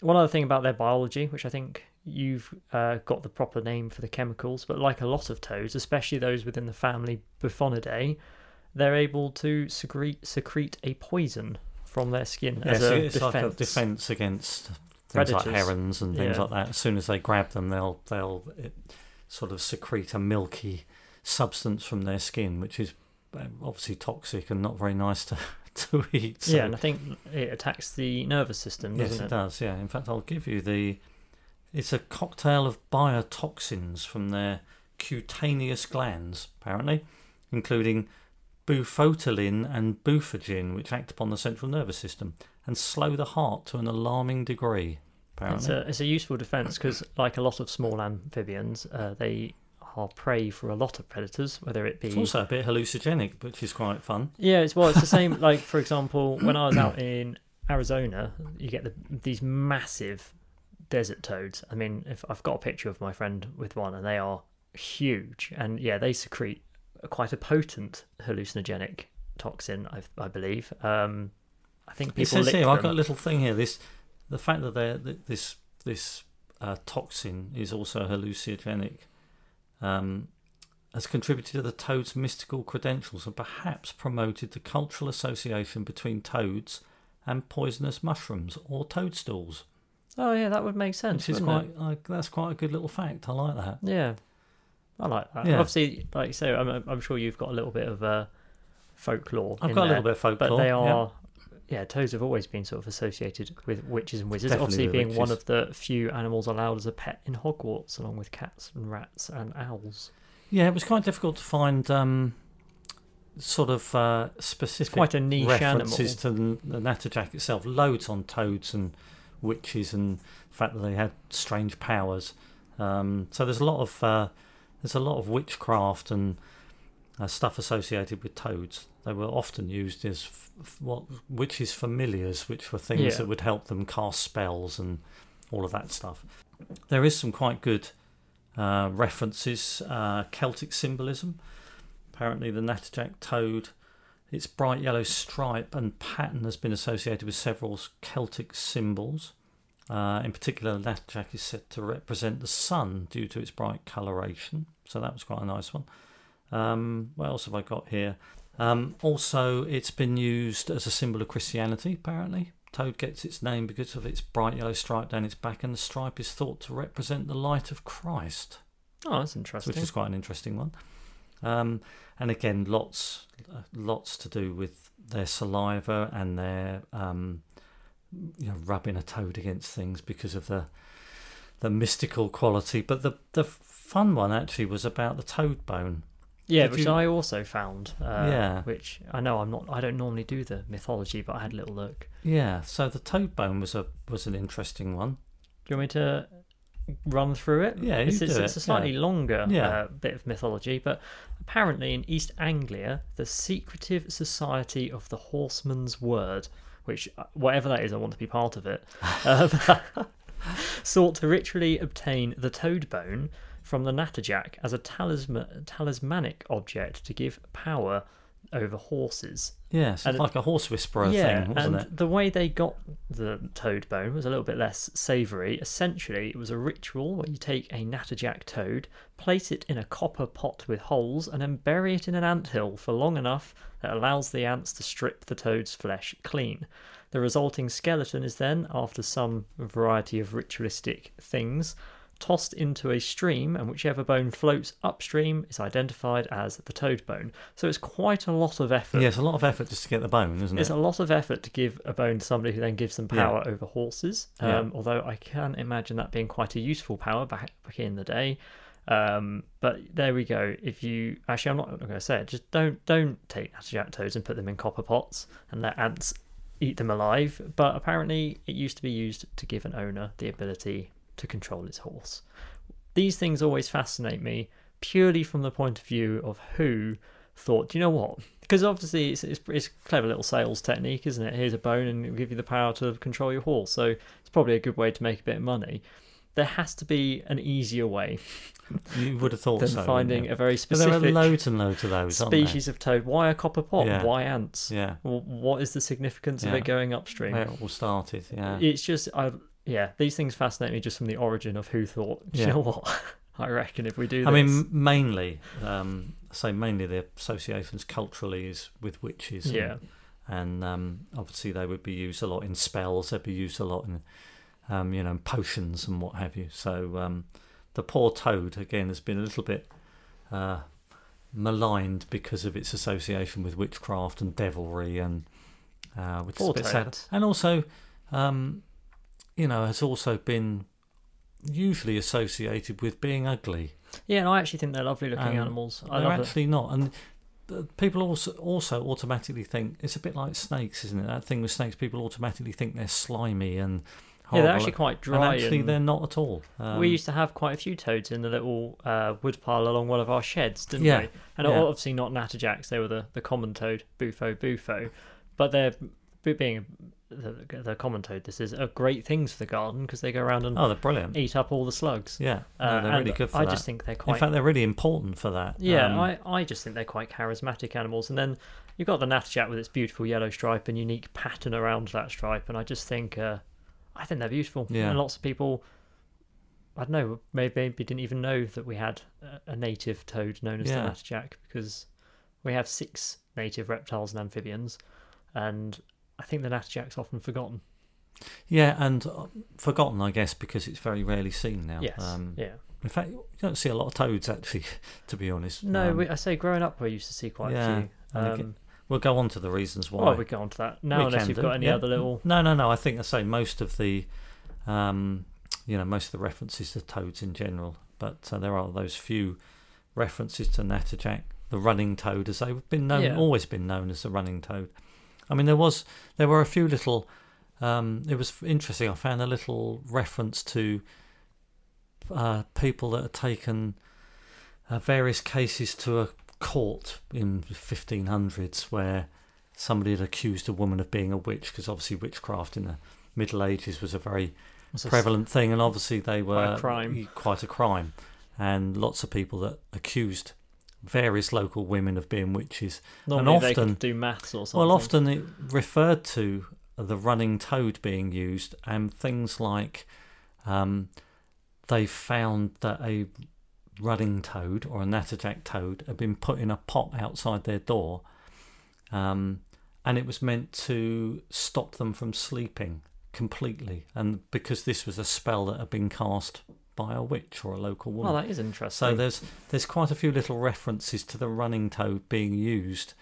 [0.00, 3.88] one other thing about their biology, which I think you've uh, got the proper name
[3.88, 8.16] for the chemicals, but like a lot of toads, especially those within the family Bufonidae,
[8.74, 13.20] they're able to secrete secrete a poison from their skin yeah, as so a it's
[13.20, 13.56] like a defense.
[13.56, 15.46] defense against things Predators.
[15.46, 16.42] like herons and things Yeah.
[16.42, 18.50] like that as soon as they grab them they'll they'll
[19.28, 20.84] sort of secrete a milky
[21.22, 22.94] substance from their skin which is
[23.36, 25.36] uh, obviously toxic and not very nice to
[25.74, 27.00] to eat so Yeah, and I think
[27.32, 29.60] it attacks the nervous system, Yes, doesn't it does.
[29.60, 29.76] Yeah.
[29.76, 30.98] In fact, I'll give you the.
[31.72, 34.60] It's a cocktail of biotoxins from their
[34.98, 37.04] cutaneous glands, apparently,
[37.50, 38.06] including
[38.66, 42.34] bufotalin and bufagin, which act upon the central nervous system
[42.66, 44.98] and slow the heart to an alarming degree.
[45.38, 49.14] It's Apparently, a it's a useful defense because, like a lot of small amphibians, uh,
[49.18, 49.54] they
[49.96, 53.42] are prey for a lot of predators, whether it be it's also a bit hallucinogenic,
[53.42, 54.30] which is quite fun.
[54.38, 55.40] Yeah, it's well, it's the same.
[55.40, 57.38] like for example, when I was out in
[57.70, 60.32] Arizona, you get the, these massive
[60.90, 61.64] desert toads.
[61.70, 64.42] I mean, if I've got a picture of my friend with one, and they are
[64.74, 66.62] huge, and yeah, they secrete
[67.10, 69.04] quite a potent hallucinogenic
[69.38, 70.72] toxin, I, I believe.
[70.82, 71.32] Um,
[71.88, 73.54] I think It people says lick here, I've got a little thing here.
[73.54, 73.78] This,
[74.30, 76.24] the fact that they're, this this
[76.60, 78.98] uh, toxin is also hallucinogenic,
[79.82, 80.28] um,
[80.94, 86.82] has contributed to the toad's mystical credentials and perhaps promoted the cultural association between toads
[87.26, 89.64] and poisonous mushrooms or toadstools.
[90.18, 91.26] Oh yeah, that would make sense.
[91.26, 92.04] Which is quite it?
[92.04, 93.28] that's quite a good little fact.
[93.28, 93.78] I like that.
[93.82, 94.14] Yeah,
[95.00, 95.46] I like that.
[95.46, 95.58] Yeah.
[95.58, 98.26] Obviously, like you say, I'm, I'm sure you've got a little bit of uh,
[98.94, 99.56] folklore.
[99.62, 100.50] I've got a little bit of folklore.
[100.50, 101.12] but they are
[101.72, 101.84] yeah.
[101.84, 105.30] toads have always been sort of associated with witches and wizards Definitely obviously being one
[105.30, 109.28] of the few animals allowed as a pet in hogwarts along with cats and rats
[109.28, 110.10] and owls
[110.50, 112.34] Yeah, it was quite difficult to find um,
[113.38, 117.64] sort of uh, specific quite a niche animal references to the, the natterjack itself.
[117.64, 118.92] Loads on toads and
[119.40, 122.34] witches, and the fact that they had strange powers.
[122.78, 124.28] Um, so there's a lot of uh,
[124.82, 126.36] there's a lot of witchcraft and
[127.20, 128.86] uh, stuff associated with toads.
[129.04, 133.10] They were often used as f- f- what witches' familiars, which were things Yeah.
[133.18, 134.98] that would help them cast spells and
[135.50, 136.24] all of that stuff.
[136.88, 137.90] There is some quite good
[138.56, 141.38] uh, references, uh, Celtic symbolism.
[142.12, 143.70] Apparently, the natterjack toad,
[144.30, 149.32] its bright yellow stripe and pattern has been associated with several Celtic symbols.
[149.90, 153.84] Uh, in particular, the natterjack is said to represent the sun due to its bright
[153.84, 154.66] coloration.
[154.86, 155.84] So that was quite a nice one.
[156.52, 158.16] Um, what else have I got here?
[158.58, 162.52] Um, also, it's been used as a symbol of Christianity, apparently.
[162.70, 165.78] Toad gets its name because of its bright yellow stripe down its back, and the
[165.78, 168.58] stripe is thought to represent the light of Christ
[169.06, 170.72] oh that's interesting which is quite an interesting one.
[171.42, 171.80] Um,
[172.20, 177.42] and again, lots, uh, lots to do with their saliva and their, um,
[178.38, 180.66] you know, rubbing a toad against things because of the,
[181.60, 182.80] the mystical quality.
[182.80, 186.04] But the the fun one actually was about the toad bone.
[186.46, 188.62] Yeah did which you- i also found uh, Yeah.
[188.62, 191.56] which i know i'm not i don't normally do the mythology but i had a
[191.56, 195.10] little look Yeah, so the toad bone was a was an interesting one.
[195.64, 196.26] do you want me to
[197.06, 197.78] run through it.
[197.78, 199.68] Yeah, you it's, do it's, it, it's a slightly longer Yeah.
[199.68, 201.00] uh, bit of mythology, but
[201.40, 206.48] apparently in East Anglia, the secretive society of the Horseman's Word,
[206.84, 208.82] which uh, whatever that is, I want to be part of it,
[209.24, 209.50] um,
[210.82, 213.30] sought to ritually obtain the toad bone
[213.62, 218.04] from the natterjack as a talisman, talismanic object to give power
[218.52, 219.52] over horses.
[219.70, 221.96] Yes, And like a horse whisperer yeah, thing, wasn't and it?
[221.96, 222.74] the way they got
[223.08, 225.56] the toad bone was a little bit less savoury.
[225.58, 229.84] Essentially, it was a ritual where you take a natterjack toad, place it in a
[229.84, 233.92] copper pot with holes, and then bury it in an anthill for long enough that
[233.94, 236.66] allows the ants to strip the toad's flesh clean.
[237.12, 241.74] The resulting skeleton is then, after some variety of ritualistic things,
[242.22, 247.32] tossed into a stream, and whichever bone floats upstream is identified as the toad bone.
[247.56, 249.00] So it's quite a lot of effort.
[249.02, 250.60] Yeah, it's a lot of effort just to get the bone, isn't it?
[250.60, 253.08] It's a lot of effort to give a bone to somebody who then gives them
[253.12, 253.24] Yeah.
[253.26, 254.28] power over horses.
[254.40, 254.58] Yeah.
[254.60, 258.04] Um, Although I can imagine that being quite a useful power back back in the
[258.04, 258.38] day.
[258.88, 260.56] Um, but there we go.
[260.62, 262.28] If you actually, I'm not going to say it.
[262.28, 266.14] Just don't don't take natterjack toads and put them in copper pots and let ants
[266.60, 267.40] eat them alive.
[267.56, 271.62] But apparently, it used to be used to give an owner the ability to control
[271.64, 272.22] his horse.
[272.94, 274.48] These things always fascinate me
[274.80, 276.96] purely from the point of view of who
[277.36, 278.18] thought, do you know what?
[278.40, 281.34] Because obviously it's, it's, it's a clever little sales technique, isn't it?
[281.34, 283.70] Here's a bone and it'll give you the power to control your horse.
[283.70, 283.84] So
[284.20, 285.82] it's probably a good way to make a bit of money.
[286.34, 288.18] There has to be an easier way
[288.96, 289.82] You would have thought than so.
[289.84, 293.04] finding a very But there are loads and loads of those, species of toad.
[293.04, 293.86] Why a copper pot?
[293.86, 294.02] Yeah.
[294.02, 294.70] Why ants?
[294.70, 297.32] Yeah, what is the significance of it going upstream?
[297.32, 298.24] where it all started.
[298.34, 299.32] Yeah, It's just, I
[299.64, 302.30] yeah, these things fascinate me just from the origin of who thought.
[302.32, 302.52] Do you Yeah.
[302.54, 303.02] know what?
[303.38, 307.82] I reckon if we do this, I mean, mainly, um, I say mainly the associations
[307.84, 309.46] culturally is with witches.
[309.46, 309.76] and- yeah,
[310.28, 313.10] and um, obviously they would be used a lot in spells.
[313.10, 314.02] They'd be used a lot in,
[314.68, 316.48] um, you know, potions and what have you.
[316.50, 317.24] So um,
[317.74, 319.66] the poor toad again has been a little bit
[320.30, 320.60] uh,
[321.32, 325.24] maligned because of its association with witchcraft and devilry, and
[325.96, 326.98] uh, which Poor is a bit sad.
[327.10, 327.64] And also,
[328.12, 328.62] um,
[329.42, 330.64] you know, has also been
[331.44, 333.72] usually associated with being ugly.
[334.06, 334.20] yeah.
[334.20, 335.82] And I actually think they're lovely looking Um, animals.
[335.90, 336.22] I They're love it.
[336.22, 336.90] actually not, and
[337.76, 341.06] people also also automatically think it's a bit like snakes, isn't it?
[341.06, 343.82] That thing with snakes, people automatically think they're slimy and
[344.32, 345.16] Yeah, they're actually quite dry.
[345.16, 346.42] and actually and they're not at all.
[346.58, 349.88] Um, we used to have quite a few toads in the little uh, woodpile along
[349.88, 351.08] one of our sheds, didn't Yeah, we?
[351.36, 351.60] And yeah.
[351.60, 354.88] obviously not natterjacks; they were the, the common toad, bufo bufo.
[355.36, 355.74] But they're
[356.22, 356.64] being
[357.10, 358.24] the, the common toad.
[358.24, 360.76] This is a great things for the garden because they go around and oh, they're
[360.76, 361.16] brilliant.
[361.16, 362.16] eat up all the slugs.
[362.20, 363.50] Yeah, no, Uh, they're really good for I that.
[363.50, 364.14] just think they're quite.
[364.14, 365.56] In fact, they're really important for that.
[365.58, 368.08] yeah, Um, I, I just think they're quite charismatic animals.
[368.08, 368.38] And then
[368.78, 372.48] you've got the natterjack with its beautiful yellow stripe and unique pattern around that stripe.
[372.48, 373.38] And I just think, uh,
[373.94, 374.66] I think they're beautiful.
[374.70, 374.88] Yeah.
[374.88, 375.62] And lots of people,
[376.78, 380.38] I don't know, maybe, maybe didn't even know that we had a, a native toad
[380.42, 380.84] known as Yeah.
[380.84, 381.86] the natterjack because
[382.42, 384.78] we have six native reptiles and amphibians.
[385.34, 385.78] And
[386.18, 387.60] I think the natterjack's often forgotten.
[388.48, 391.80] yeah, and uh, forgotten, I guess, because it's very rarely seen now.
[391.82, 392.00] Yes.
[392.02, 392.52] Um, yeah.
[392.82, 394.64] In fact, you don't see a lot of toads actually,
[395.06, 395.62] to be honest.
[395.64, 398.44] No, Um, we, I say growing up, we used to see quite Yeah, a few.
[398.44, 398.54] Um,
[398.88, 400.04] we'll go on to the reasons why.
[400.04, 401.76] well, we go on to that now, We unless you've do, got any yeah.
[401.76, 402.20] other little.
[402.24, 402.70] No, no, no.
[402.70, 404.04] I think I say most of the,
[404.66, 405.24] um,
[405.66, 408.96] you know, most of the references to toads in general, but uh, there are those
[408.96, 409.38] few
[409.94, 413.16] references to natterjack, the running toad, as they've been known, Yeah.
[413.16, 414.70] always been known as the running toad.
[415.30, 415.84] I mean, there was,
[416.16, 417.08] there were a few little.
[417.60, 418.88] Um, it was interesting.
[418.90, 420.80] I found a little reference to
[422.10, 423.74] uh, people that had taken
[424.68, 426.08] uh, various cases to a
[426.40, 429.06] court in the 1500s where
[429.56, 432.78] somebody had accused a woman of being a witch because obviously witchcraft in the
[433.14, 434.34] Middle Ages was a very
[434.72, 437.08] was prevalent thing, and obviously they were Quite a crime.
[437.14, 437.92] quite a crime,
[438.38, 440.32] and lots of people that accused
[440.82, 442.80] various local women of being witches.
[443.06, 444.66] Normally they often- could do maths or something.
[444.66, 449.86] Well, often it referred to the running toad being used, and things like
[450.46, 450.88] um,
[451.68, 453.06] they found that a
[453.80, 458.02] running toad or a natterjack toad had been put in a pot outside their door,
[458.90, 459.40] um,
[459.84, 465.04] and it was meant to stop them from sleeping completely, and because this was a
[465.04, 466.40] spell that had been cast
[466.76, 468.12] by a witch or a local woman.
[468.12, 468.88] Oh, that is interesting.
[468.90, 472.94] So there's there's quite a few little references to the running toad being used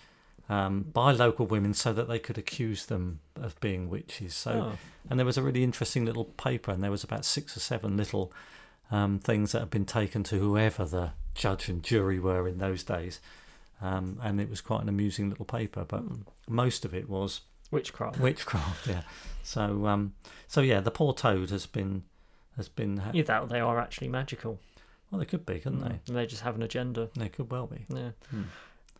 [0.49, 4.35] um, by local women so that they could accuse them of being witches.
[4.35, 4.79] So Oh,
[5.09, 7.97] and there was a really interesting little paper, and there was about six or seven
[7.97, 8.33] little
[8.91, 12.83] um, things that had been taken to whoever the judge and jury were in those
[12.83, 13.21] days.
[13.81, 16.23] Um, and it was quite an amusing little paper, but Hmm.
[16.49, 18.19] most of it was witchcraft.
[18.19, 18.87] witchcraft.
[18.89, 19.03] Yeah.
[19.45, 20.15] So um,
[20.49, 22.03] so yeah, the poor toad has been
[22.61, 22.99] has been.
[22.99, 24.59] Ha- You doubt they are actually magical.
[25.11, 25.99] well, they could be, couldn't they?
[26.07, 27.09] and they just have an agenda.
[27.17, 27.29] they?
[27.29, 27.85] Could well be.
[27.89, 28.11] Yeah.
[28.31, 28.43] Hmm.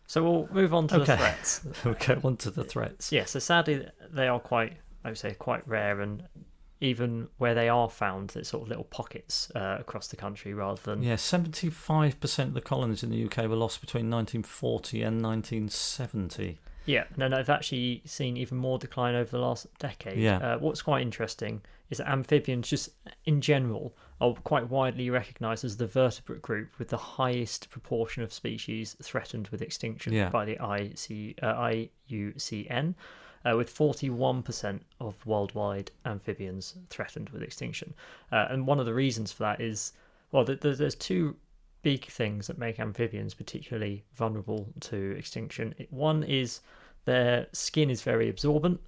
[0.07, 1.17] So we'll move on to the Okay.
[1.17, 1.61] threats.
[1.85, 3.13] we'll go on to the threats.
[3.13, 4.73] Yeah, so sadly they are quite,
[5.05, 6.25] I would say, quite rare, and
[6.81, 10.81] even where they are found, there's sort of little pockets uh, across the country rather
[10.83, 15.23] than Yeah, seventy-five percent of the colonies in the UK were lost between 1940 and
[15.23, 16.59] 1970.
[16.87, 20.19] Yeah, no, no, I've actually seen even more decline over the last decade.
[20.19, 20.39] Yeah.
[20.39, 22.91] Uh, what's quite interesting is that amphibians, just
[23.25, 28.33] in general, are quite widely recognised as the vertebrate group with the highest proportion of
[28.33, 30.29] species threatened with extinction Yeah.
[30.31, 32.95] by the IC, uh, IUCN,
[33.45, 37.95] uh, with 41% of worldwide amphibians threatened with extinction.
[38.31, 39.93] Uh, and one of the reasons for that is,
[40.33, 41.37] well, th- th- there's two
[41.83, 45.75] big things that make amphibians particularly vulnerable to extinction.
[45.89, 46.61] One is
[47.07, 48.81] their skin is very absorbent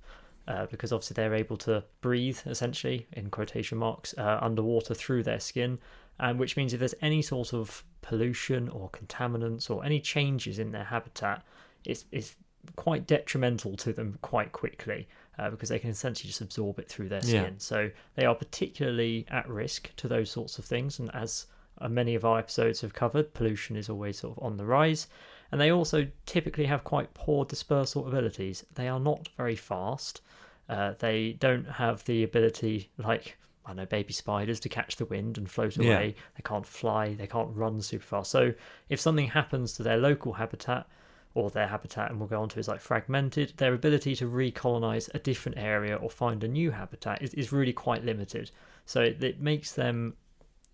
[0.48, 5.40] uh, because obviously they're able to breathe essentially in quotation marks uh, underwater through their
[5.40, 5.78] skin
[6.18, 10.72] and which means if there's any sort of pollution or contaminants or any changes in
[10.72, 11.42] their habitat
[11.84, 12.36] it's, it's
[12.76, 17.08] quite detrimental to them quite quickly uh, because they can essentially just absorb it through
[17.08, 17.42] their Yeah.
[17.44, 21.46] skin so they are particularly at risk to those sorts of things and as
[21.80, 25.06] uh, many of our episodes have covered pollution is always sort of on the rise
[25.50, 28.64] and they also typically have quite poor dispersal abilities.
[28.74, 30.22] They are not very fast.
[30.68, 35.04] Uh, they don't have the ability, like I don't know, baby spiders, to catch the
[35.04, 35.94] wind and float Yeah.
[35.94, 36.14] away.
[36.36, 37.14] They can't fly.
[37.14, 38.30] They can't run super fast.
[38.30, 38.54] So
[38.88, 40.86] if something happens to their local habitat,
[41.34, 45.08] or their habitat, and we'll go on to is like fragmented, their ability to recolonize
[45.14, 48.50] a different area or find a new habitat is, is really quite limited.
[48.84, 50.14] So it, it makes them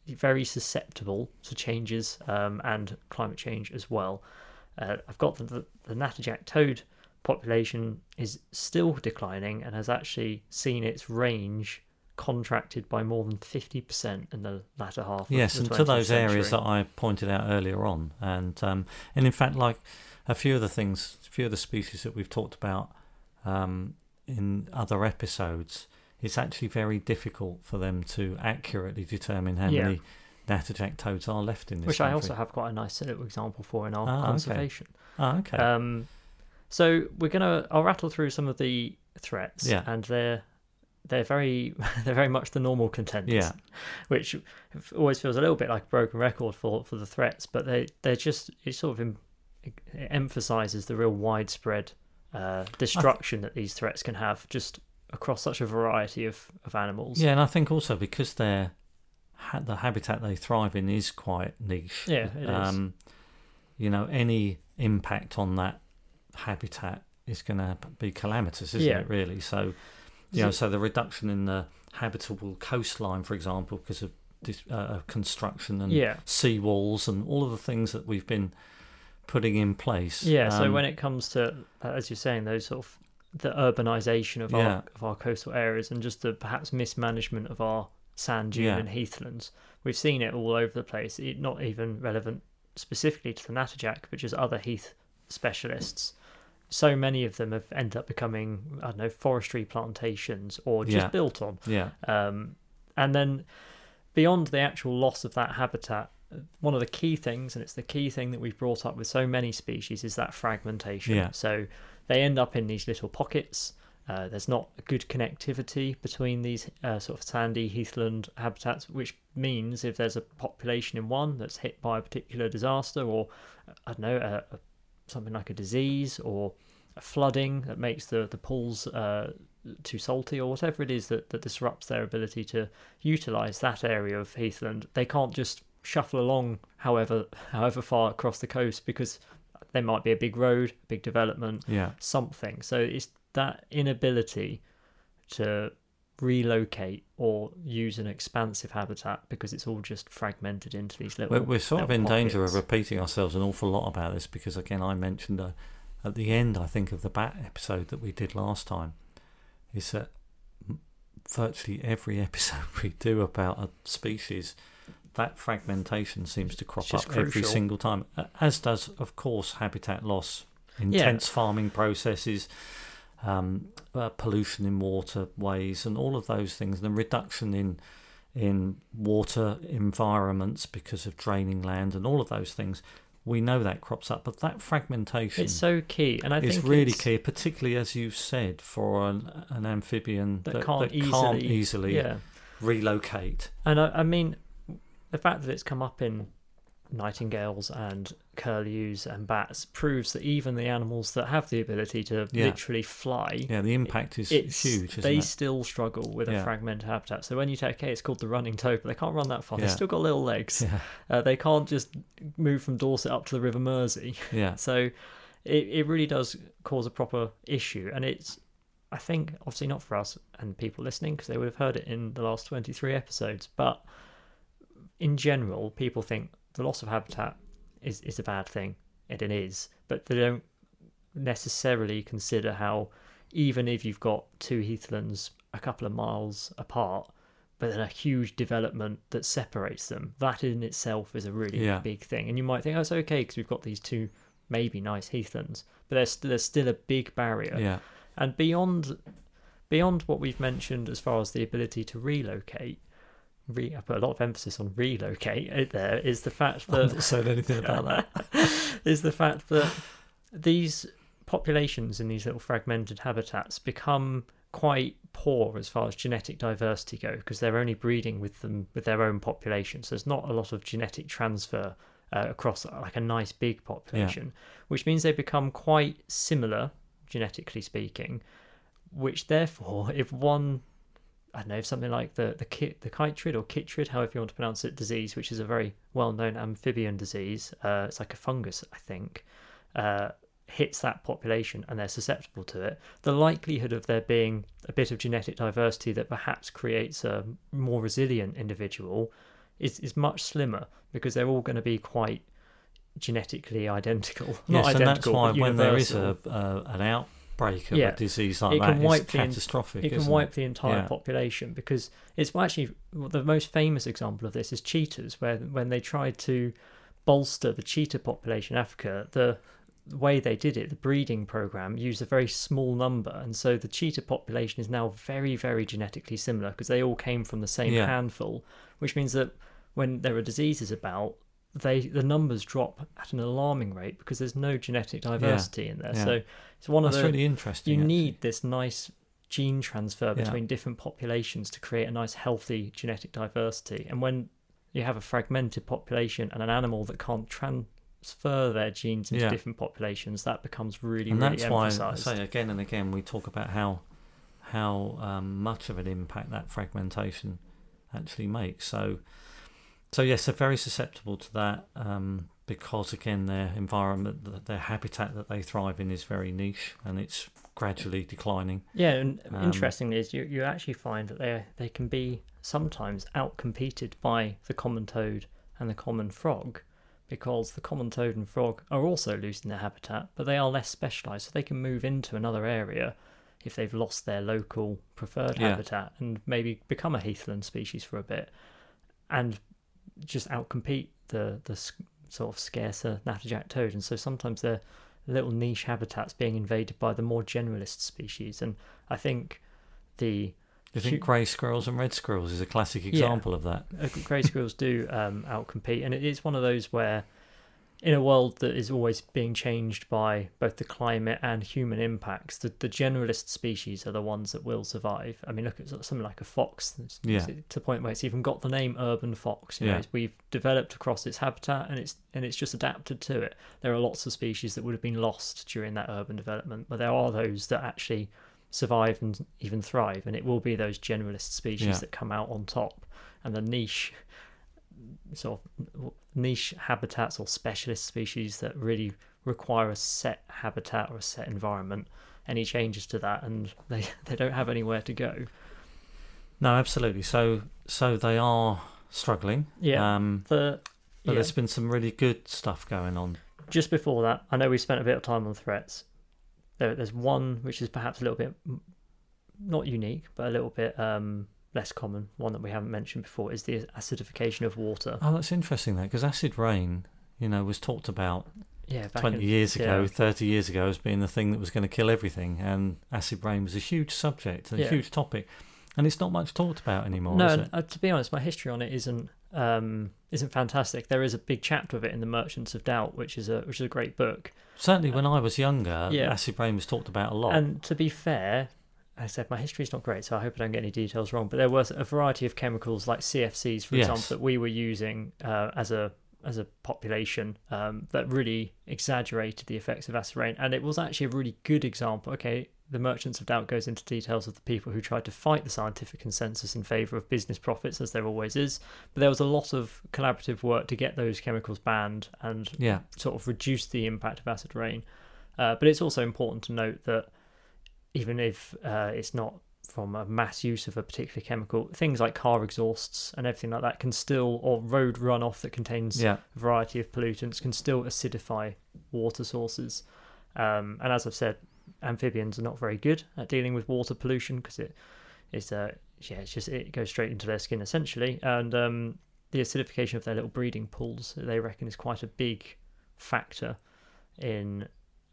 [0.09, 4.23] very susceptible to changes um, and climate change as well.
[4.77, 6.83] Uh, I've got the, the, the natterjack toad
[7.23, 11.83] population is still declining and has actually seen its range
[12.17, 16.51] contracted by more than 50% in the latter half Yes, and to 20th those areas
[16.51, 19.79] that I pointed out earlier on, and um, and in fact, like
[20.27, 22.91] a few of the things, a few of the species that we've talked about
[23.45, 23.95] um,
[24.27, 25.87] in other episodes,
[26.21, 29.85] it's actually very difficult for them to accurately determine how Yeah.
[29.85, 30.01] many
[30.49, 31.87] natterjack toads are left in this.
[31.87, 34.27] which I also have quite a nice little example for in our Ah, okay.
[34.27, 34.87] conservation.
[35.19, 35.57] Oh, okay.
[35.59, 36.09] Um,
[36.69, 39.83] so we're gonna I'll rattle through some of the threats, Yeah.
[39.87, 40.43] and they're
[41.07, 43.53] they're very they're very much the normal contenders, Yeah.
[44.09, 44.37] which
[44.97, 47.87] always feels a little bit like a broken record for for the threats, but they
[48.03, 49.17] they're just it sort of em,
[49.65, 49.75] it
[50.11, 51.93] emphasizes the real widespread
[52.35, 57.21] uh, destruction that these threats can have just across such a variety of of animals.
[57.21, 58.73] yeah, and I think also because they're
[59.35, 62.05] ha- the habitat they thrive in is quite niche.
[62.07, 62.49] Yeah, it is.
[62.51, 62.95] um,
[63.79, 65.81] You know, any impact on that
[66.45, 69.01] habitat is going to be calamitous, isn't Yeah.
[69.01, 69.09] it?
[69.09, 69.41] Really.
[69.41, 69.75] So,
[70.33, 74.13] you know, so the reduction in the habitable coastline, for example, because of
[74.71, 76.17] uh, construction and yeah.
[76.25, 78.53] sea walls and all of the things that we've been
[79.27, 80.23] putting in place.
[80.23, 82.99] Yeah, so um, when it comes to, uh, as you're saying, those sort of
[83.35, 84.59] the urbanization of Yeah.
[84.59, 88.77] our of our coastal areas and just the perhaps mismanagement of our sand dune Yeah.
[88.79, 89.51] and heathlands,
[89.85, 91.19] we've seen it all over the place.
[91.19, 92.43] It, not even relevant
[92.77, 94.95] specifically to the natterjack, but just other heath
[95.29, 96.15] specialists.
[96.71, 100.97] So many of them have ended up becoming, I don't know, forestry plantations or just
[100.97, 101.09] Yeah.
[101.09, 101.59] built on.
[101.67, 102.57] yeah, Um,
[102.97, 103.45] and then
[104.15, 106.11] beyond the actual loss of that habitat,
[106.61, 109.07] one of the key things, and it's the key thing that we've brought up with
[109.07, 111.15] so many species, is that fragmentation.
[111.17, 111.31] Yeah.
[111.31, 111.67] So
[112.07, 113.73] they end up in these little pockets.
[114.07, 119.17] Uh, there's not a good connectivity between these uh, sort of sandy heathland habitats, which
[119.35, 123.29] means if there's a population in one that's hit by a particular disaster, or
[123.87, 124.59] I don't know, a, a,
[125.11, 126.53] something like a disease or
[126.97, 129.33] a flooding that makes the the pools uh,
[129.83, 132.69] too salty, or whatever it is that, that disrupts their ability to
[133.03, 138.47] utilize that area of heathland, they can't just shuffle along however however far across the
[138.47, 139.19] coast because
[139.73, 141.91] there might be a big road, big development, yeah.
[141.99, 142.63] something.
[142.63, 144.63] So it's that inability
[145.31, 145.73] to
[146.21, 151.39] relocate or use an expansive habitat because it's all just fragmented into these little.
[151.39, 154.27] We're, we're sort of in little danger of repeating ourselves an awful lot about this
[154.27, 155.51] because, again, I mentioned uh,
[156.05, 158.95] at the end, I think, of the bat episode that we did last time,
[159.75, 160.09] is that
[161.31, 164.57] virtually every episode we do about a species,
[165.15, 168.05] that fragmentation seems to crop up every single time,
[168.41, 170.45] as does, of course, habitat loss,
[170.79, 172.49] intense farming processes.
[173.25, 177.81] Um, uh, pollution in waterways and all of those things, and the reduction in
[178.35, 182.83] in water environments because of draining land and all of those things.
[183.25, 186.93] We know that crops up, but that fragmentation It's so key, and I think really
[186.93, 191.11] it's- key, particularly as you've said, for an, an amphibian that that, can't that easily,
[191.11, 192.17] can't easily yeah.
[192.61, 193.51] relocate.
[193.67, 194.37] And I, I mean,
[195.11, 196.29] the fact that it's come up in
[196.91, 202.27] nightingales and curlews and bats proves that even the animals that have the ability to
[202.33, 202.47] Yeah.
[202.47, 205.23] literally fly, Yeah, the impact is huge, they it?
[205.23, 207.25] still struggle with a fragmented habitat.
[207.25, 209.45] So when you take, okay, it's called the running toad, but they can't run that
[209.45, 209.59] far.
[209.59, 210.63] They've still got little legs.
[210.63, 211.95] Yeah, Uh, they can't just
[212.37, 214.15] move from Dorset up to the River Mersey.
[214.33, 214.91] yeah, So
[215.45, 217.91] it, it really does cause a proper issue.
[217.95, 218.41] And it's,
[218.91, 221.87] I think, obviously not for us and people listening, because they would have heard it
[221.87, 223.49] in the last 23 episodes.
[223.57, 223.83] But
[225.01, 227.37] in general, people think the loss of habitat
[227.81, 228.77] is, is a bad thing.
[229.09, 229.71] And it is.
[229.89, 230.43] But they don't
[231.15, 232.89] necessarily consider how,
[233.33, 237.11] even if you've got two heathlands a couple of miles apart,
[237.59, 241.79] but then a huge development that separates them, that in itself is a really Yeah.
[241.81, 242.29] big thing.
[242.29, 244.11] And you might think, oh, it's okay because we've got these two
[244.51, 247.57] maybe nice heathlands, but there's there's still a big barrier.
[247.59, 247.79] yeah,
[248.17, 248.97] And beyond
[249.69, 252.81] beyond what we've mentioned as far as the ability to relocate,
[253.49, 256.81] re, I put a lot of emphasis on relocate out there is the fact that
[256.81, 258.81] I've not said anything about that.
[258.85, 259.71] is the fact that
[260.33, 260.87] these
[261.27, 267.17] populations in these little fragmented habitats become quite poor as far as genetic diversity go
[267.17, 270.53] because they're only breeding with them with their own population so there's not a lot
[270.53, 271.77] of genetic transfer
[272.15, 274.33] uh, across like a nice big population
[274.69, 276.71] which means they become quite similar
[277.07, 278.23] genetically speaking
[278.91, 280.63] which therefore if one
[281.35, 284.31] I don't know, something like the the kit the chytrid or chytrid, however you want
[284.31, 287.53] to pronounce it, disease, which is a very well known amphibian disease.
[287.63, 289.25] Uh, it's like a fungus, I think.
[289.77, 290.11] Uh,
[290.49, 292.81] hits that population and they're susceptible to it.
[293.03, 297.83] The likelihood of there being a bit of genetic diversity that perhaps creates a more
[297.83, 299.13] resilient individual
[299.59, 302.23] is is much slimmer because they're all going to be quite
[302.99, 304.39] genetically identical.
[304.49, 306.81] Not yes, and that's why when there is a, a an
[307.41, 307.89] outbreak of Yeah.
[307.91, 309.85] a disease like It that, can wipe it's the en- catastrophic.
[309.85, 310.35] it can wipe it?
[310.35, 310.89] the entire Yeah.
[310.89, 315.81] population because it's actually the most famous example of this is cheetahs where when they
[315.81, 316.53] tried to
[317.05, 319.39] bolster the cheetah population in africa the
[319.97, 323.69] way they did it the breeding program used a very small number and so the
[323.69, 327.73] cheetah population is now very very genetically similar because they all came from the same
[327.73, 327.87] Yeah.
[327.87, 328.45] handful
[328.81, 329.31] which means that
[329.75, 331.15] when there are diseases about
[331.61, 335.93] they the numbers drop at an alarming rate because there's no genetic diversity in there
[335.95, 336.05] Yeah.
[336.05, 336.21] so
[336.59, 337.75] it's one of That's the really interesting.
[337.75, 337.87] you actually.
[337.95, 338.91] need this nice
[339.29, 340.25] gene transfer Yeah.
[340.25, 344.29] between different populations to create a nice healthy genetic diversity and when
[344.73, 349.31] you have a fragmented population and an animal that can't transfer their genes into Yeah.
[349.31, 353.03] different populations that becomes really and really that's why I say again and again we
[353.03, 353.81] talk about how
[354.41, 357.39] how um, much of an impact that fragmentation
[357.93, 358.67] actually makes.
[358.67, 358.99] So,
[359.93, 365.29] so yes, they're very susceptible to that um, because again their environment, their habitat that
[365.29, 368.63] they thrive in is very niche and it's gradually declining.
[368.75, 373.05] yeah and Um, interestingly is you, you actually find that they they can be sometimes
[373.17, 375.27] outcompeted by the common toad
[375.59, 376.61] and the common frog
[377.09, 380.69] because the common toad and frog are also losing their habitat but they are less
[380.69, 382.95] specialized so they can move into another area
[383.45, 385.51] if they've lost their local preferred Yeah.
[385.51, 388.31] habitat and maybe become a heathland species for a bit
[389.11, 389.41] and
[390.05, 391.57] just outcompete the the
[392.09, 394.61] sort of scarcer natterjack toad and so sometimes they're
[395.07, 398.57] little niche habitats being invaded by the more generalist species and
[398.91, 399.41] i think
[399.99, 400.33] the
[400.73, 403.67] Do you think grey squirrels and red squirrels is a classic example of that?
[403.81, 407.05] uh, grey squirrels do um, outcompete, and it is one of those where,
[407.81, 412.37] in a world that is always being changed by both the climate and human impacts,
[412.37, 415.19] the, the generalist species are the ones that will survive.
[415.27, 417.19] I mean, look at something like a fox, it's- Yeah.
[417.19, 419.61] it's to the point where it's even got the name urban fox.
[419.61, 419.83] You know, Yeah.
[419.93, 423.37] we've developed across its habitat, and it's and it's just adapted to it.
[423.61, 426.79] There are lots of species that would have been lost during that urban development, but
[426.81, 428.09] there are those that actually
[428.51, 431.79] survive and even thrive, and it will be those generalist species Yeah.
[431.79, 432.85] that come out on top,
[433.23, 433.93] and the niche
[435.15, 435.41] sort
[435.75, 438.93] of niche habitats or specialist species that really
[439.25, 441.87] require a set habitat or a set environment.
[442.27, 445.27] Any changes to that, and they they don't have anywhere to go.
[446.41, 447.03] No, absolutely.
[447.03, 448.61] So, so they are
[448.91, 449.47] struggling.
[449.61, 450.61] Yeah, Um, the
[451.05, 451.15] but yeah.
[451.15, 453.19] there's been some really good stuff going on.
[453.51, 455.85] just before that, I know we spent a bit of time on threats.
[456.59, 458.35] There, there's one which is perhaps a little bit
[459.41, 462.09] not unique, but a little bit um, less common.
[462.17, 464.99] One that we haven't mentioned before is the acidification of water.
[465.03, 466.87] Oh, that's interesting though, because acid rain,
[467.19, 468.27] you know, was talked about
[468.67, 469.87] Yeah, back 20 in, years ago, yeah.
[469.87, 472.39] 30 years ago as being the thing that was going to kill everything.
[472.41, 474.69] And acid rain was a huge subject, a Yeah.
[474.69, 475.27] huge topic.
[475.77, 477.49] And it's not much talked about anymore, no, is and, it?
[477.53, 480.89] uh, to be honest, my history on it isn't um, isn't fantastic.
[480.89, 483.43] There is a big chapter of it in the Merchants of Doubt, which is a
[483.43, 484.33] which is a great book.
[484.57, 486.11] Certainly when I was younger, Yeah.
[486.11, 487.35] acid rain was talked about a lot.
[487.35, 488.49] And to be fair,
[489.01, 491.13] I said my history is not great, so I hope I don't get any details
[491.13, 491.29] wrong.
[491.29, 493.87] But there was a variety of chemicals like CFCs, for Yes.
[493.89, 495.93] example, that we were using uh, as a
[496.25, 500.79] as a population um, that really exaggerated the effects of acid rain, and it was
[500.79, 502.13] actually a really good example.
[502.13, 505.45] Okay, the Merchants of Doubt goes into details of the people who tried to fight
[505.45, 508.59] the scientific consensus in favour of business profits, as there always is.
[508.95, 512.81] But there was a lot of collaborative work to get those chemicals banned and Yeah.
[512.97, 514.85] sort of reduce the impact of acid rain.
[515.39, 517.07] Uh, but it's also important to note that
[517.99, 519.35] even if uh, it's not
[519.67, 523.63] from a mass use of a particular chemical, things like car exhausts and everything like
[523.63, 526.17] that can still, or road runoff that contains Yeah.
[526.37, 528.55] a variety of pollutants, can still acidify
[528.93, 529.83] water sources.
[530.37, 531.37] Um, and as I've said,
[531.83, 534.75] amphibians are not very good at dealing with water pollution because it
[535.33, 538.99] is uh, yeah, it's just it goes straight into their skin essentially, and um,
[539.33, 542.57] the acidification of their little breeding pools they reckon is quite a big
[542.97, 543.57] factor
[544.19, 544.67] in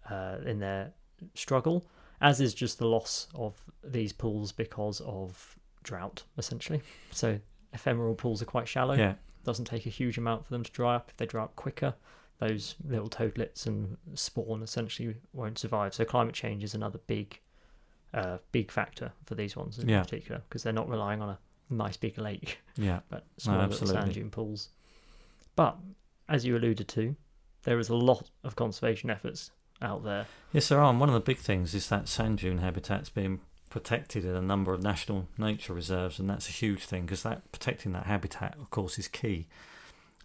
[0.09, 0.93] uh, in their
[1.33, 1.86] struggle,
[2.22, 3.53] as is just the loss of
[3.84, 6.82] these pools because of drought essentially.
[7.11, 7.39] So
[7.74, 8.95] ephemeral pools are quite shallow.
[8.95, 9.16] Yeah.
[9.43, 11.09] Doesn't take a huge amount for them to dry up.
[11.11, 11.93] If they dry up quicker,
[12.39, 15.93] those little toadlets and spawn essentially won't survive.
[15.93, 17.39] So climate change is another big,
[18.13, 20.01] uh, big factor for these ones in Yeah.
[20.01, 21.39] particular because they're not relying on a
[21.70, 23.01] nice big lake, Yeah.
[23.09, 24.70] but small little sand dune pools.
[25.55, 25.78] But
[26.28, 27.16] as you alluded to,
[27.63, 29.51] there is a lot of conservation efforts
[29.86, 30.25] out there.
[30.51, 30.89] Yes, there are.
[30.89, 34.41] And one of the big things is that sand dune habitat's being protected in a
[34.41, 38.55] number of national nature reserves, and that's a huge thing because that protecting that habitat,
[38.59, 39.47] of course, is key.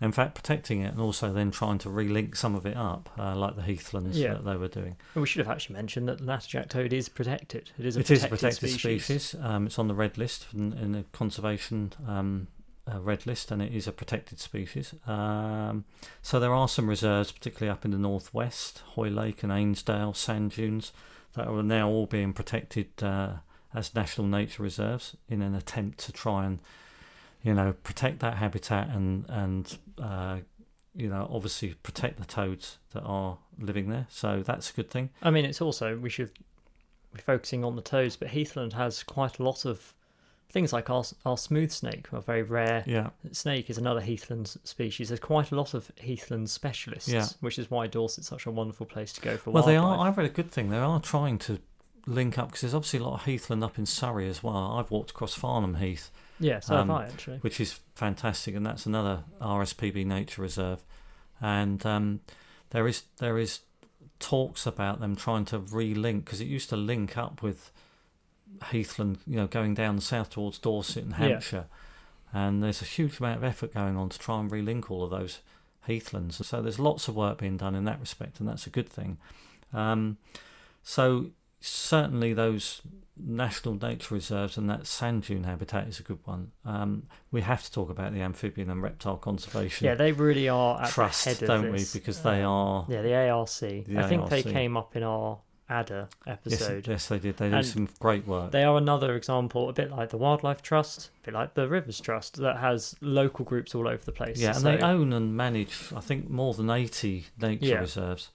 [0.03, 3.37] In fact, protecting it and also then trying to relink some of it up, uh,
[3.37, 4.33] like the heathlands Yeah.
[4.35, 4.97] that they were doing.
[5.15, 7.71] And we should have actually mentioned that the natterjack toad is protected.
[7.79, 9.05] It is a It protected, is a protected species.
[9.05, 9.41] species.
[9.43, 12.47] Um, it's on the red list in, in the conservation um,
[12.93, 14.95] uh, red list, and it is a protected species.
[15.07, 15.85] Um,
[16.23, 20.93] so there are some reserves, particularly up in the northwest, Hoylake and Ainsdale sand dunes,
[21.35, 23.35] that are now all being protected uh,
[23.75, 26.59] as national nature reserves in an attempt to try and,
[27.43, 30.39] you know, protect that habitat and and uh,
[30.95, 34.07] you know obviously protect the toads that are living there.
[34.11, 35.11] So that's a good thing.
[35.23, 36.33] I mean, it's also we should
[37.15, 39.95] be focusing on the toads, but Heathland has quite a lot of
[40.51, 43.11] things like our our smooth snake, a very rare Yeah.
[43.33, 45.09] snake, is another Heathland species.
[45.09, 47.27] There's quite a lot of Heathland specialists, Yeah.
[47.41, 49.99] which is why Dorset's such a wonderful place to go for Well, they are.
[50.07, 50.71] I've read a good thing.
[50.71, 51.61] They are trying to
[52.07, 54.57] link up because there's obviously a lot of heathland up in Surrey as well.
[54.79, 57.39] I've walked across Farnham Heath, Yeah, so um, have I actually.
[57.39, 60.83] which is fantastic, and that's another RSPB nature reserve.
[61.41, 62.21] And um,
[62.71, 63.61] there is there is
[64.19, 67.71] talks about them trying to relink because it used to link up with
[68.71, 71.17] Heathland, you know, going down south towards Dorset and Yeah.
[71.19, 71.67] Hampshire.
[72.33, 75.11] And there's a huge amount of effort going on to try and relink all of
[75.11, 75.41] those
[75.83, 76.45] heathlands.
[76.47, 79.19] So there's lots of work being done in that respect, and that's a good thing.
[79.73, 80.19] Um,
[80.83, 81.31] so
[81.61, 82.83] certainly those
[83.23, 86.53] national nature reserves and that sand dune habitat is a good one.
[86.65, 90.81] Um, we have to talk about the amphibian and reptile conservation Yeah, they really are
[90.83, 91.93] at trust, the head of don't this.
[91.93, 92.01] we?
[92.01, 92.87] Because they are.
[92.89, 93.51] Yeah, the ARC.
[93.59, 95.39] The I think they came up in our
[95.71, 96.89] Adder Yes, episode.
[96.89, 97.37] yes, they did.
[97.37, 98.51] They do And some great work.
[98.51, 102.01] They are another example, a bit like the Wildlife Trust, a bit like the Rivers
[102.01, 104.39] Trust, that has local groups all over the place.
[104.39, 107.81] yeah, and So, they own and manage, I think, more than 80 nature Yeah.
[107.81, 108.31] reserves.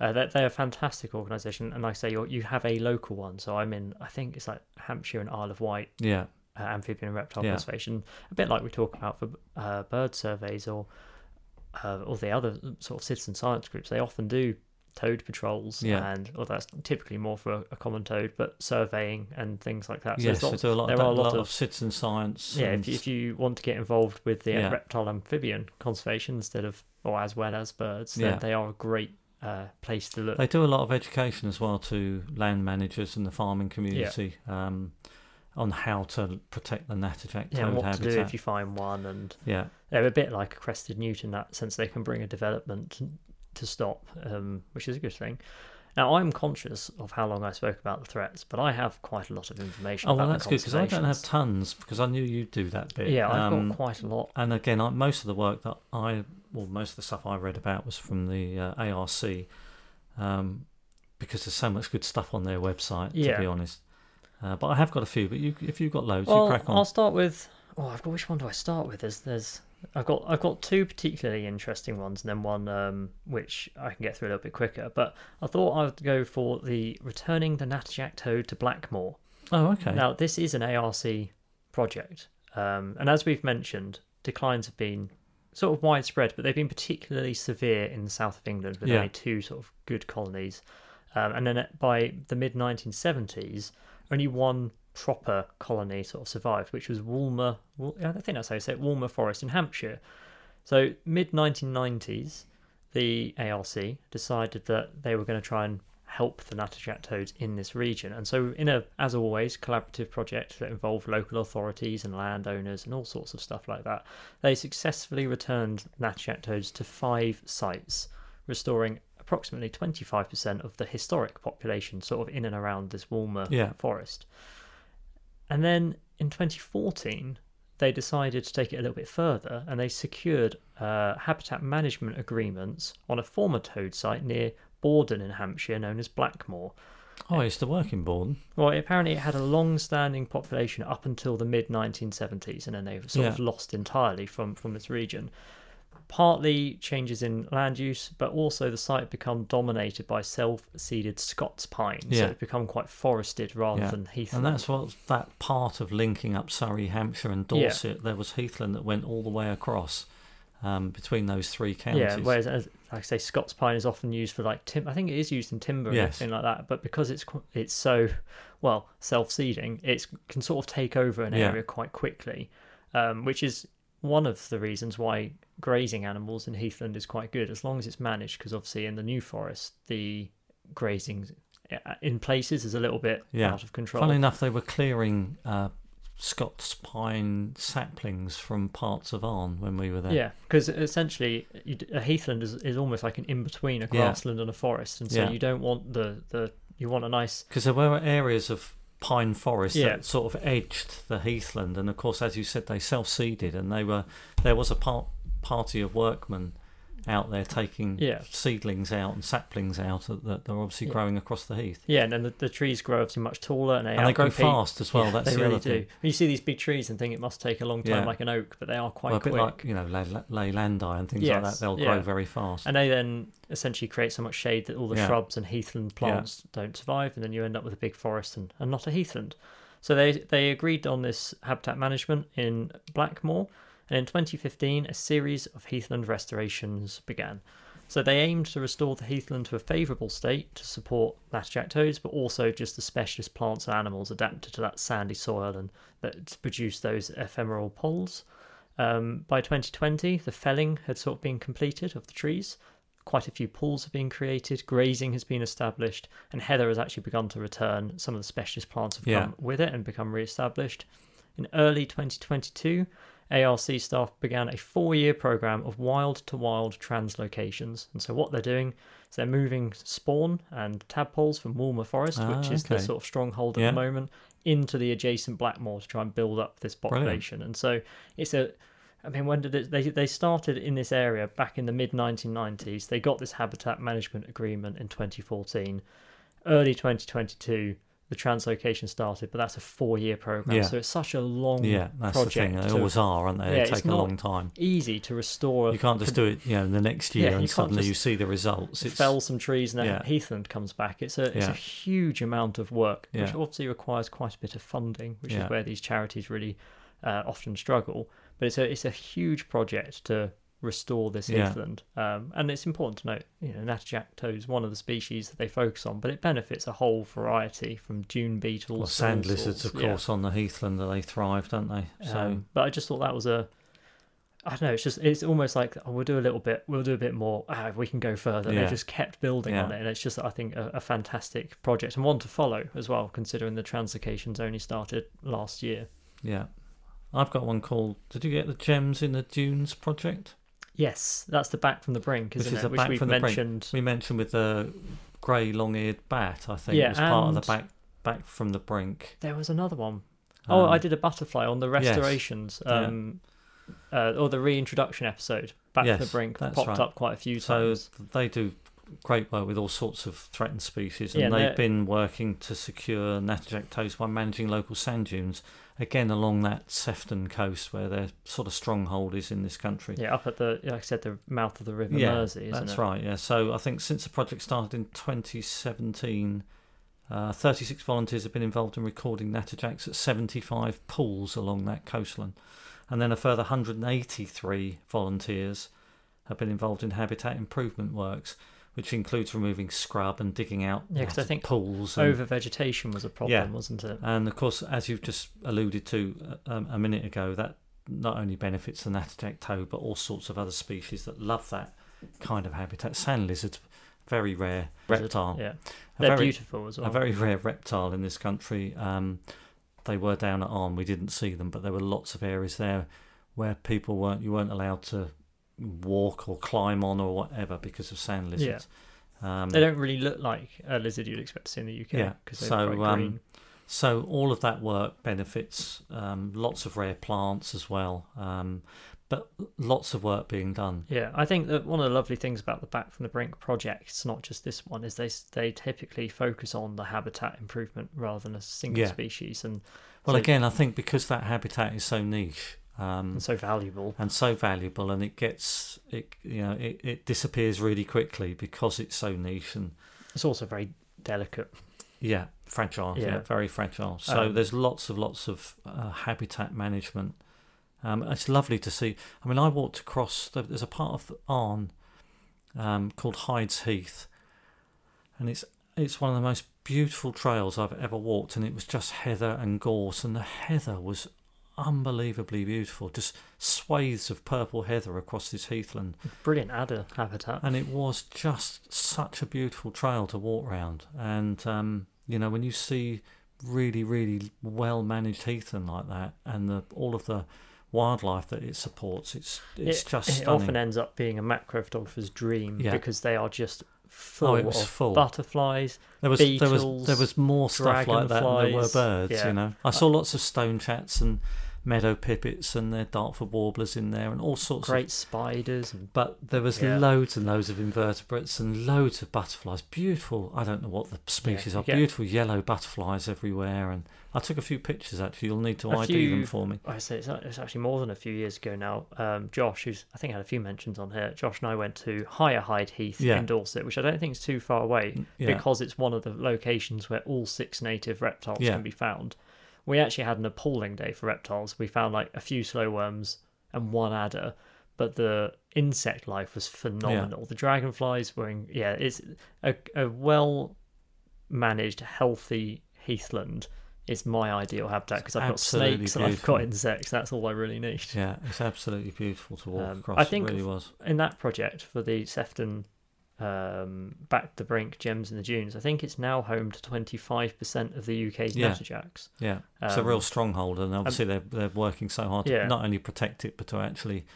[0.00, 3.16] uh, they're, they're a fantastic organisation, and like I say, you're, you have a local
[3.16, 3.38] one.
[3.38, 6.24] So I'm in, I think it's like Hampshire and Isle of Wight Yeah,
[6.58, 7.50] uh, amphibian and reptile Yeah.
[7.52, 10.86] conservation, a bit like we talk about for uh, bird surveys or
[11.84, 13.90] uh, or the other sort of citizen science groups.
[13.90, 14.54] They often do
[14.94, 16.12] toad patrols, Yeah.
[16.12, 20.20] and or that's typically more for a, common toad, but surveying and things like that.
[20.20, 21.90] So yes, lots- do a lot, there of, are a lot lot of- of citizen
[21.90, 22.56] science.
[22.56, 24.70] yeah, and if you, if you want to get involved with the Yeah.
[24.70, 28.38] reptile amphibian conservation instead of or as well as birds, then Yeah.
[28.38, 30.36] they are a great uh, place to look.
[30.36, 34.34] They do a lot of education as well to land managers and the farming community
[34.46, 34.92] um,
[35.56, 38.04] on how to protect the natterjack yeah, toad and what habitat.
[38.04, 41.24] to do if you find one, and Yeah, they're a bit like a crested newt
[41.24, 41.74] in that sense.
[41.76, 43.00] They can bring a development
[43.54, 45.38] to, to stop, um, which is a good thing.
[45.96, 49.28] Now, I'm conscious of how long I spoke about the threats, but I have quite
[49.28, 50.08] a lot of information.
[50.08, 52.94] Oh well, that's good because I don't have tons because I knew you'd do that
[52.94, 53.08] bit.
[53.08, 54.30] Yeah, I've Um, got quite a lot.
[54.36, 57.36] and again, I, most of the work that I, well, most of the stuff I
[57.36, 59.46] read about was from the uh, ARC,
[60.16, 60.66] um,
[61.18, 63.10] because there's so much good stuff on their website.
[63.12, 63.34] Yeah.
[63.34, 63.80] To be honest,
[64.42, 65.28] uh, but I have got a few.
[65.28, 66.76] But you, if you've got loads, Well, you crack on.
[66.76, 67.48] I'll start with.
[67.76, 69.00] Oh, I've got which one do I start with?
[69.00, 69.60] There's, there's,
[69.94, 74.02] I've got, I've got two particularly interesting ones, and then one um, which I can
[74.02, 74.90] get through a little bit quicker.
[74.94, 79.16] But I thought I'd go for the returning the natterjack toad to Blackmoor.
[79.52, 79.92] oh, okay.
[79.94, 81.04] Now, this is an ARC
[81.72, 85.10] project, um, and as we've mentioned, declines have been
[85.52, 88.96] sort of widespread, but they've been particularly severe in the south of England with Yeah.
[88.98, 90.62] only two sort of good colonies.
[91.14, 93.72] Um, and then by the mid 1970s,
[94.12, 94.70] only one
[95.04, 97.56] proper colony sort of survived, which was Woolmer.
[97.78, 100.00] Wool, I think that's how you say it, Woolmer Forest in Hampshire.
[100.64, 102.44] So mid 1990s,
[102.92, 107.54] the ARC decided that they were going to try and help the natterjack toads in
[107.56, 108.12] this region.
[108.12, 112.92] And so, in a, as always, collaborative project that involved local authorities and landowners and
[112.92, 114.04] all sorts of stuff like that,
[114.42, 118.08] they successfully returned natterjack toads to five sites,
[118.48, 123.72] restoring approximately 25% of the historic population, sort of in and around this Woolmer Yeah.
[123.78, 124.26] forest.
[125.50, 127.38] And then in 2014,
[127.78, 132.18] they decided to take it a little bit further and they secured uh, habitat management
[132.18, 136.72] agreements on a former toad site near Bordon in Hampshire known as Blackmoor.
[137.28, 138.36] Oh, I used to work in Bordon.
[138.56, 142.84] Well, apparently it had a long standing population up until the mid 1970s and then
[142.84, 145.30] they were sort of lost entirely from, from this region.
[146.10, 151.66] Partly changes in land use, but also the site become dominated by self seeded Scots
[151.66, 152.00] pine.
[152.02, 152.24] So Yeah.
[152.30, 153.90] it's become quite forested rather Yeah.
[153.92, 154.44] than heathland.
[154.44, 157.62] And that's what that part of linking up Surrey, Hampshire, and Yeah.
[157.62, 158.02] Dorset.
[158.02, 160.06] There was heathland that went all the way across
[160.62, 162.00] um, between those three counties.
[162.02, 164.86] Yeah, whereas as, like I say, Scots pine is often used for like tim.
[164.88, 166.16] I think it is used in timber and Yes.
[166.16, 166.66] everything like that.
[166.68, 168.08] But because it's it's so
[168.60, 171.48] well self seeding, it can sort of take over an Yeah.
[171.50, 172.50] area quite quickly,
[172.92, 173.66] um, which is
[174.02, 175.30] one of the reasons why
[175.60, 178.38] grazing animals in heathland is quite good as long as it's managed.
[178.38, 180.28] Because obviously in the New Forest, the
[180.74, 181.28] grazing
[181.72, 183.52] uh, in places is a little bit Yeah.
[183.52, 184.00] out of control.
[184.02, 185.68] Funny enough, they were clearing uh,
[186.22, 190.12] Scots pine saplings from parts of Arne when we were there.
[190.12, 191.46] Yeah, because essentially
[191.94, 194.00] a heathland is, is almost like an in between a Yeah.
[194.02, 195.30] grassland and a forest, and so Yeah.
[195.30, 199.32] you don't want the, the you want a nice Because there were areas of pine
[199.32, 199.96] forest Yeah.
[199.96, 203.72] that sort of edged the heathland, and of course, as you said, they self-seeded, and
[203.72, 204.04] they were
[204.42, 205.06] there was a part,
[205.42, 206.52] party of workmen
[207.08, 208.20] out there taking Yeah.
[208.30, 210.92] seedlings out and saplings out that that they're obviously Yeah.
[210.92, 213.86] growing across the heath, yeah, and then the, the trees grow obviously much taller and
[213.86, 215.06] they, and they grow fast as well.
[215.06, 215.70] Yeah, That's they the really other do.
[215.80, 215.86] thing.
[216.02, 218.28] You see these big trees and think it must take a long time, like an
[218.28, 219.32] oak, but they are quite Well, a quick.
[219.32, 221.58] bit like you know ley, leylandii and things like that.
[221.58, 222.66] They'll grow very fast.
[222.66, 226.42] and they then essentially create so much shade that all the shrubs and heathland plants
[226.52, 228.90] don't survive, and then you end up with a big forest and, and not a
[228.90, 229.36] heathland.
[229.80, 233.48] So they they agreed on this habitat management in Blackmoor,
[233.90, 237.40] and in 2015 a series of heathland restorations began.
[237.88, 241.98] So they aimed to restore the heathland to a favourable state to support natterjack toads,
[241.98, 245.70] but also just the specialist plants and animals adapted to that sandy soil and
[246.00, 248.24] that produce those ephemeral poles.
[248.78, 252.56] Um, by 2020, the felling had sort of been completed of the trees.
[253.04, 257.02] Quite a few pools have been created, grazing has been established, and heather has actually
[257.02, 257.98] begun to return.
[257.98, 259.22] Some of the specialist plants have Yeah.
[259.22, 260.84] come with it and become re established.
[261.36, 262.86] In early 2022,
[263.30, 267.86] ARC staff began a four year program of wild to wild translocations.
[267.92, 268.74] And so, what they're doing
[269.08, 273.06] is they're moving spawn and tadpoles from Woolmer Forest, Ah, which is the sort of
[273.06, 273.70] stronghold at Yeah.
[273.70, 274.10] the moment,
[274.44, 277.04] into the adjacent Blackmoor to try and build up this Brilliant.
[277.06, 277.42] population.
[277.42, 277.80] And so,
[278.16, 278.52] it's a
[279.02, 279.70] I mean, when did it?
[279.70, 282.88] They they started in this area back in the mid 1990s.
[282.88, 285.80] They got this habitat management agreement in 2014.
[286.46, 287.76] Early 2022,
[288.10, 290.56] the translocation started, but that's a four-year program.
[290.56, 290.62] Yeah.
[290.64, 292.56] So it's such a long Yeah, that's the thing.
[292.56, 293.44] They always are, aren't they?
[293.46, 294.50] Yeah, They it's take a not- long time.
[294.58, 295.72] easy to restore.
[295.72, 297.86] You can't just do it, you know, the next year Yeah, you and can't suddenly
[297.86, 298.84] you see the results.
[298.84, 300.02] It's fell some trees and then yeah.
[300.04, 301.02] heathland comes back.
[301.02, 304.60] It's a it's a huge amount of work, which obviously requires quite a bit of
[304.62, 306.58] funding, which is where these charities really
[307.04, 308.10] uh, often struggle.
[308.40, 310.32] But it's a it's a huge project to
[310.62, 311.46] restore this Yeah.
[311.48, 314.76] heathland, um, and it's important to note, you know, natterjack toad is one of the
[314.76, 318.86] species that they focus on, but it benefits a whole variety from dune beetles, well,
[318.86, 319.88] sand lizards, of Yeah.
[319.88, 321.86] course, on the heathland that they thrive, don't they?
[322.06, 323.48] So Um, but I just thought that was a.
[324.42, 324.72] I don't know.
[324.72, 327.12] It's just it's almost like oh, we'll do a little bit, we'll do a bit
[327.12, 327.44] more.
[327.50, 328.50] Ah, we can go further.
[328.52, 328.64] Yeah.
[328.64, 331.96] They just kept building on it, and it's just I think a, a fantastic project
[331.96, 335.88] and one to follow as well, considering the translocations only started last year.
[336.22, 336.46] yeah,
[337.12, 337.96] I've got one called.
[338.08, 340.36] Did you get the Gems in the Dunes project?
[340.80, 342.62] Yes, that's the back from the brink, Which isn't is it?
[342.62, 343.36] the Which back we've from the brink.
[343.36, 343.68] mentioned.
[343.72, 344.72] We mentioned with the
[345.20, 346.46] grey long-eared bat.
[346.48, 347.68] I think Yeah, was part of the back
[348.02, 349.16] back from the brink.
[349.20, 350.02] There was another one.
[350.48, 351.84] Oh, Um, I did a butterfly on the yes.
[351.86, 352.72] restorations, Yeah.
[352.86, 353.20] um,
[353.92, 355.52] uh, or the reintroduction episode.
[355.74, 356.80] Back from the brink that's popped right.
[356.80, 357.44] up quite a few times.
[357.44, 358.10] So times.
[358.12, 358.52] they do
[359.02, 363.20] great work with all sorts of threatened species, and Yeah, they've been working to secure
[363.20, 365.42] natterjack toads by managing local sand dunes.
[365.78, 369.94] Again, along that Sefton coast, where their sort of stronghold is in this country.
[369.98, 372.48] Yeah, up at the like I said, the mouth of the River Yeah, Mersey.
[372.48, 372.78] Isn't That's it?
[372.78, 373.16] right, yeah.
[373.16, 376.42] So I think since the project started in 2017,
[377.10, 382.34] uh, 36 volunteers have been involved in recording natterjacks at 75 pools along that coastline.
[382.90, 385.68] And then a further 183 volunteers
[386.24, 388.36] have been involved in habitat improvement works,
[388.80, 391.98] which includes removing scrub and digging out Yeah, 'cause I think pools.
[391.98, 393.50] And, Over vegetation was a problem, Yeah.
[393.54, 393.98] wasn't it?
[394.02, 396.16] and of course, as you've just alluded to
[396.46, 400.30] uh, um, a minute ago, that not only benefits the natterjack toad, but all sorts
[400.30, 401.74] of other species that love that
[402.20, 402.96] kind of habitat.
[402.96, 403.60] Sand lizards,
[404.08, 405.36] very rare reptile.
[405.38, 405.52] Yeah,
[405.98, 406.88] they're very- beautiful as well.
[406.88, 408.74] a very rare reptile in this country.
[408.76, 409.18] Um,
[409.84, 410.74] they were down at Arne.
[410.74, 412.86] We didn't see them, but there were lots of areas there
[413.34, 414.22] where people weren't.
[414.22, 415.10] You weren't allowed to
[415.60, 418.66] walk or climb on or whatever because of sand lizards.
[419.22, 421.92] Um, They don't really look like a lizard you'd expect to see in the UK.
[421.92, 423.20] Yeah, because they're so, quite um,
[423.66, 428.06] so all of that work benefits um, lots of rare plants as well.
[428.16, 428.62] Um,
[429.10, 430.84] but lots of work being done.
[430.88, 433.40] Yeah, I think that one of the lovely things about the Back from the Brink
[433.40, 438.20] projects, not just this one, is they they typically focus on the habitat improvement rather
[438.20, 438.86] than a single Yeah.
[438.86, 439.60] species, and
[440.06, 442.56] Well, So- again, I think because that habitat is so niche.
[442.80, 443.94] Um, and so valuable.
[443.98, 448.80] and so valuable and it gets it you know it, it disappears really quickly because
[448.80, 449.72] it's so niche and
[450.14, 450.70] It's also very
[451.02, 451.52] delicate.
[452.00, 453.18] yeah fragile yeah, Yeah.
[453.18, 457.14] very fragile so Um, there's lots of lots of uh, habitat management
[457.82, 461.12] um, it's lovely to see i mean i walked across the, there's a part of
[461.28, 461.70] Arne
[462.58, 464.06] um, called hyde's heath
[465.18, 465.44] and it's
[465.76, 469.38] it's one of the most beautiful trails i've ever walked and it was just heather
[469.42, 471.08] and gorse and the heather was
[471.66, 477.40] unbelievably beautiful just swathes of purple heather across this heathland Brilliant adder habitat.
[477.42, 480.86] and it was just such a beautiful trail to walk round.
[480.98, 483.00] And um, you know, when you see
[483.44, 487.24] really, really well managed heathland like that, and the all of the
[487.72, 490.28] wildlife that it supports, it's it's it, just it stunning.
[490.42, 492.72] often ends up being a macro photographer's dream Yeah.
[492.72, 494.92] because they are just full Oh, it was of full.
[494.92, 495.78] butterflies.
[496.00, 499.12] there was there was there was more stuff like that than there were birds.
[499.12, 499.26] Yeah.
[499.28, 501.20] You know, I saw lots of stone chats and
[501.64, 505.92] meadow pipits and their Dartford warblers in there, and all sorts of Great spiders and
[505.92, 506.78] But there was Yeah.
[506.78, 509.60] loads and loads of invertebrates and loads of butterflies.
[509.62, 510.32] Beautiful.
[510.34, 511.62] I don't know what the species you are.
[511.62, 513.70] get- Beautiful yellow butterflies everywhere.
[513.70, 513.82] And
[514.14, 515.28] I took a few pictures actually.
[515.28, 516.60] You'll need to ID few- them for me.
[516.64, 518.86] I say it's, it's actually more than a few years ago now.
[518.96, 521.12] Um, Josh, who's I think had a few mentions on here.
[521.14, 523.18] Josh and I went to Higher Hyde Heath Yeah.
[523.18, 525.34] in Dorset, which I don't think is too far away Yeah.
[525.34, 528.52] because it's one of the locations where all six native reptiles Yeah.
[528.54, 529.14] can be found.
[529.66, 531.58] We actually had an appalling day for reptiles.
[531.58, 533.18] We found like a few slow worms
[533.52, 534.34] and one adder,
[534.76, 537.26] but the insect life was phenomenal.
[537.26, 539.00] The dragonflies were, in, yeah, it's
[539.42, 540.56] a, a well
[541.28, 543.46] managed, healthy heathland.
[543.86, 546.90] Is my ideal habitat because I've got absolutely snakes and I've got insects.
[546.90, 547.82] That's all I really need.
[547.92, 549.98] yeah, it's absolutely beautiful to walk Um, across.
[549.98, 550.72] I think it really was.
[550.86, 552.66] in that project for the Sefton
[553.20, 556.60] um, Back to the Brink Gems in the Dunes, I think it's now home to
[556.60, 558.50] 25% of the UK's Yeah.
[558.50, 559.08] natterjacks.
[559.18, 562.46] Yeah, it's a um, real stronghold, and obviously they're they're working so hard to Yeah.
[562.46, 564.06] not only protect it but to actually,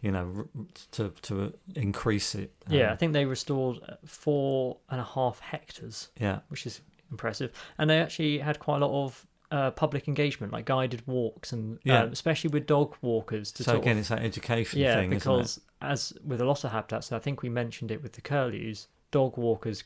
[0.00, 2.52] you know, r- to to increase it.
[2.68, 6.80] Yeah, I Um, think they restored uh, four and a half hectares, yeah, which is
[7.10, 7.52] impressive.
[7.78, 11.78] And they actually had quite a lot of uh, public engagement, like guided walks, and
[11.82, 12.02] Yeah.
[12.02, 13.50] um, especially with dog walkers.
[13.52, 15.36] To So again, of, it's that education yeah, thing, isn't it?
[15.36, 18.20] because as with a lot of habitats, and I think we mentioned it with the
[18.20, 19.84] curlews, dog walkers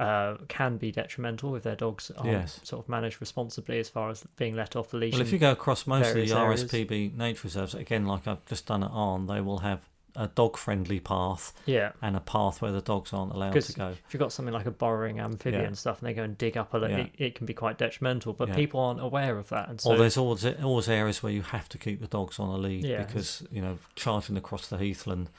[0.00, 2.60] uh, can be detrimental if their dogs aren't Yes.
[2.64, 5.12] sort of managed responsibly as far as being let off the leash.
[5.12, 6.64] Well, if you go across most of the areas.
[6.64, 11.00] RSPB nature reserves, again, like I've just done at Arne, they will have a dog-friendly
[11.00, 13.88] path yeah, and a path where the dogs aren't allowed to go.
[13.88, 15.66] if you've got something like a burrowing amphibian Yeah.
[15.68, 16.98] and stuff, and they go and dig up a lot, Yeah.
[16.98, 18.32] it, it can be quite detrimental.
[18.32, 18.54] But Yeah.
[18.54, 21.68] people aren't aware of that, and so or there's always always areas where you have
[21.70, 25.30] to keep the dogs on a lead because you know charging across the heathland,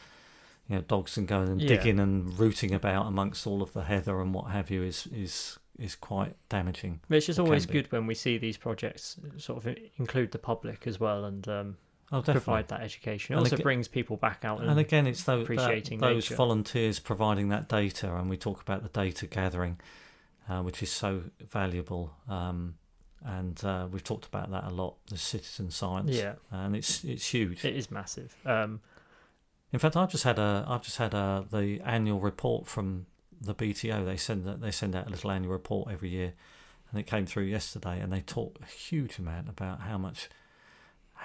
[0.68, 4.20] you know dogs can go and digging and rooting about amongst all of the heather
[4.20, 7.02] and what have you is is is quite damaging.
[7.12, 11.00] Just It always good when we see these projects sort of include the public as
[11.02, 11.78] well and um,
[12.12, 12.41] Oh, definitely.
[12.41, 13.34] provide that education.
[13.34, 16.26] It And also aga- brings people back out and, And again, it's those, appreciating those
[16.26, 16.36] nature.
[16.36, 19.80] volunteers providing that data, and we talk about the data gathering,
[20.47, 22.14] uh, which is so valuable.
[22.30, 22.76] Um,
[23.26, 27.26] and uh, we've talked about that a lot, the citizen science, yeah, and it's it's
[27.34, 27.66] huge.
[27.66, 28.36] it is massive.
[28.45, 28.82] Um,
[29.74, 33.08] In fact, I've just had a I've just had a the annual report from
[33.41, 34.06] the BTO.
[34.06, 36.34] They send that they send out a little annual report every year,
[36.91, 37.99] and it came through yesterday.
[37.99, 40.30] And they talk a huge amount about how much,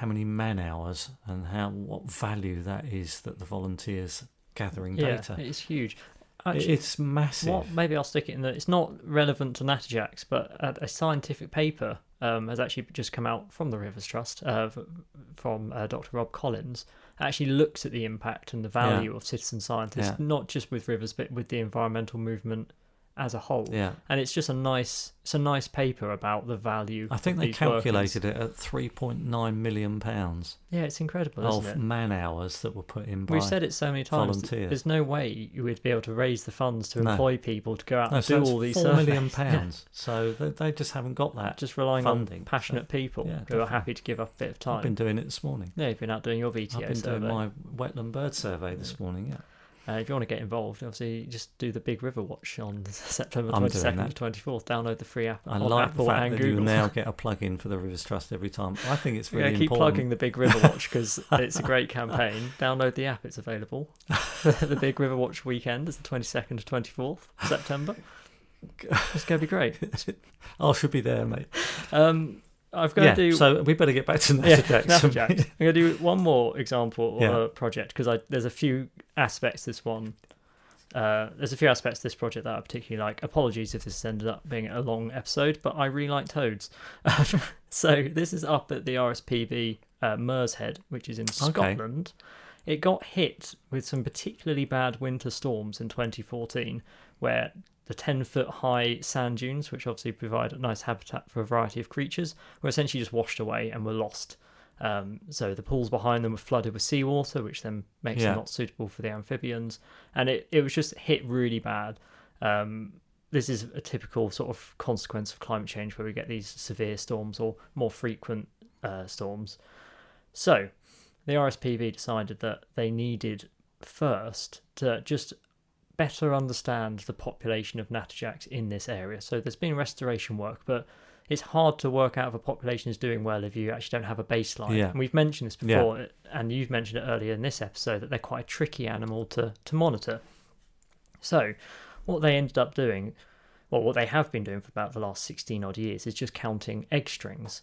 [0.01, 4.25] how many man hours and how what value that is that the volunteers
[4.55, 5.37] gathering yeah, data.
[5.39, 5.95] it is huge.
[6.47, 7.51] Actually, it's massive.
[7.51, 10.89] What maybe I'll stick it in that it's not relevant to natterjacks, but a, a
[10.89, 14.71] scientific paper um, has actually just come out from the Rivers Trust uh,
[15.37, 16.09] from uh, Dr.
[16.13, 16.87] Rob Collins.
[17.21, 20.17] Actually looks at the impact and the value of citizen scientists, Yeah.
[20.19, 22.73] not just with rivers, but with the environmental movement
[23.21, 23.69] as a whole.
[23.71, 23.93] Yeah.
[24.09, 27.07] And it's just a nice, it's a nice paper about the value.
[27.11, 27.83] I think they these workers.
[27.85, 31.83] calculated it at 3.9 million pounds Yeah, it's incredible, of isn't it?
[31.85, 33.35] man hours that were put in by.
[33.35, 34.37] We've said it so many times.
[34.37, 34.71] volunteers.
[34.71, 37.11] There's no way you would be able to raise the funds to No.
[37.13, 39.07] employ people to go out no, and so do all these four surveys.
[39.07, 39.85] million pounds.
[39.93, 41.59] So they, they just haven't got that.
[41.59, 44.51] Just relying funding, on passionate people yeah, who are happy to give up a bit
[44.51, 44.79] of time.
[44.79, 45.73] I've been doing it this morning.
[45.77, 47.19] Yeah, you've been out doing your BTO I've been survey.
[47.27, 49.27] doing my wetland bird survey this morning.
[49.29, 49.37] Yeah.
[49.89, 52.85] Uh, if you want to get involved, obviously just do the Big River Watch on
[52.91, 54.65] September 22nd to 24th.
[54.65, 56.59] Download the free app I on like Apple the fact and that Google.
[56.61, 58.75] you now get a plug-in for the Rivers Trust every time.
[58.89, 59.95] I think it's really yeah, keep important.
[59.95, 62.53] plugging the Big River Watch because it's a great campaign.
[62.59, 63.89] Download the app; it's available.
[64.43, 67.97] the Big River Watch weekend is the 22nd to 24th September.
[69.15, 69.79] It's going to be great.
[70.61, 71.47] I should be there, mate.
[71.93, 72.43] Um,
[72.73, 73.15] I've got Yeah.
[73.15, 73.33] to do.
[73.33, 74.85] So we better get back to yeah, Natterjacks.
[74.87, 75.31] Natterjacks.
[75.31, 77.47] I'm going to do one more example or Yeah.
[77.55, 80.15] project because there's a few aspects this one.
[80.95, 83.23] Uh, there's a few aspects to this project that I particularly like.
[83.23, 86.69] Apologies if this ended up being a long episode, but I really like toads.
[87.71, 92.13] so this is up at the RSPB uh, Mersehead, which is in Scotland.
[92.67, 92.75] Okay.
[92.75, 96.83] It got hit with some particularly bad winter storms in 2014,
[97.21, 97.53] where
[97.91, 101.81] the 10 foot high sand dunes, which obviously provide a nice habitat for a variety
[101.81, 104.37] of creatures, were essentially just washed away and were lost.
[104.81, 108.29] Um, so the pools behind them were flooded with seawater, which then makes Yeah.
[108.29, 109.81] them not suitable for the amphibians.
[110.15, 111.99] And it, it was just hit really bad.
[112.41, 112.93] Um,
[113.33, 116.97] this is a typical sort of consequence of climate change where we get these severe
[116.97, 118.47] storms or more frequent
[118.85, 119.59] uh, storms.
[120.33, 120.69] So
[121.27, 123.49] the RSPB decided that they needed
[123.81, 125.33] first to just
[126.01, 129.21] better understand the population of natterjacks in this area.
[129.21, 130.87] So there's been restoration work, but
[131.29, 134.09] it's hard to work out if a population is doing well if you actually don't
[134.09, 134.79] have a baseline.
[134.79, 134.89] Yeah.
[134.89, 135.77] And we've mentioned this Yeah.
[135.77, 139.27] before, and you've mentioned it earlier in this episode that they're quite a tricky animal
[139.27, 140.23] to, to monitor.
[141.21, 141.53] So,
[142.07, 143.13] what they ended up doing,
[143.69, 146.33] well, what they have been doing for about the last 16 odd years, is just
[146.33, 147.61] counting egg strings,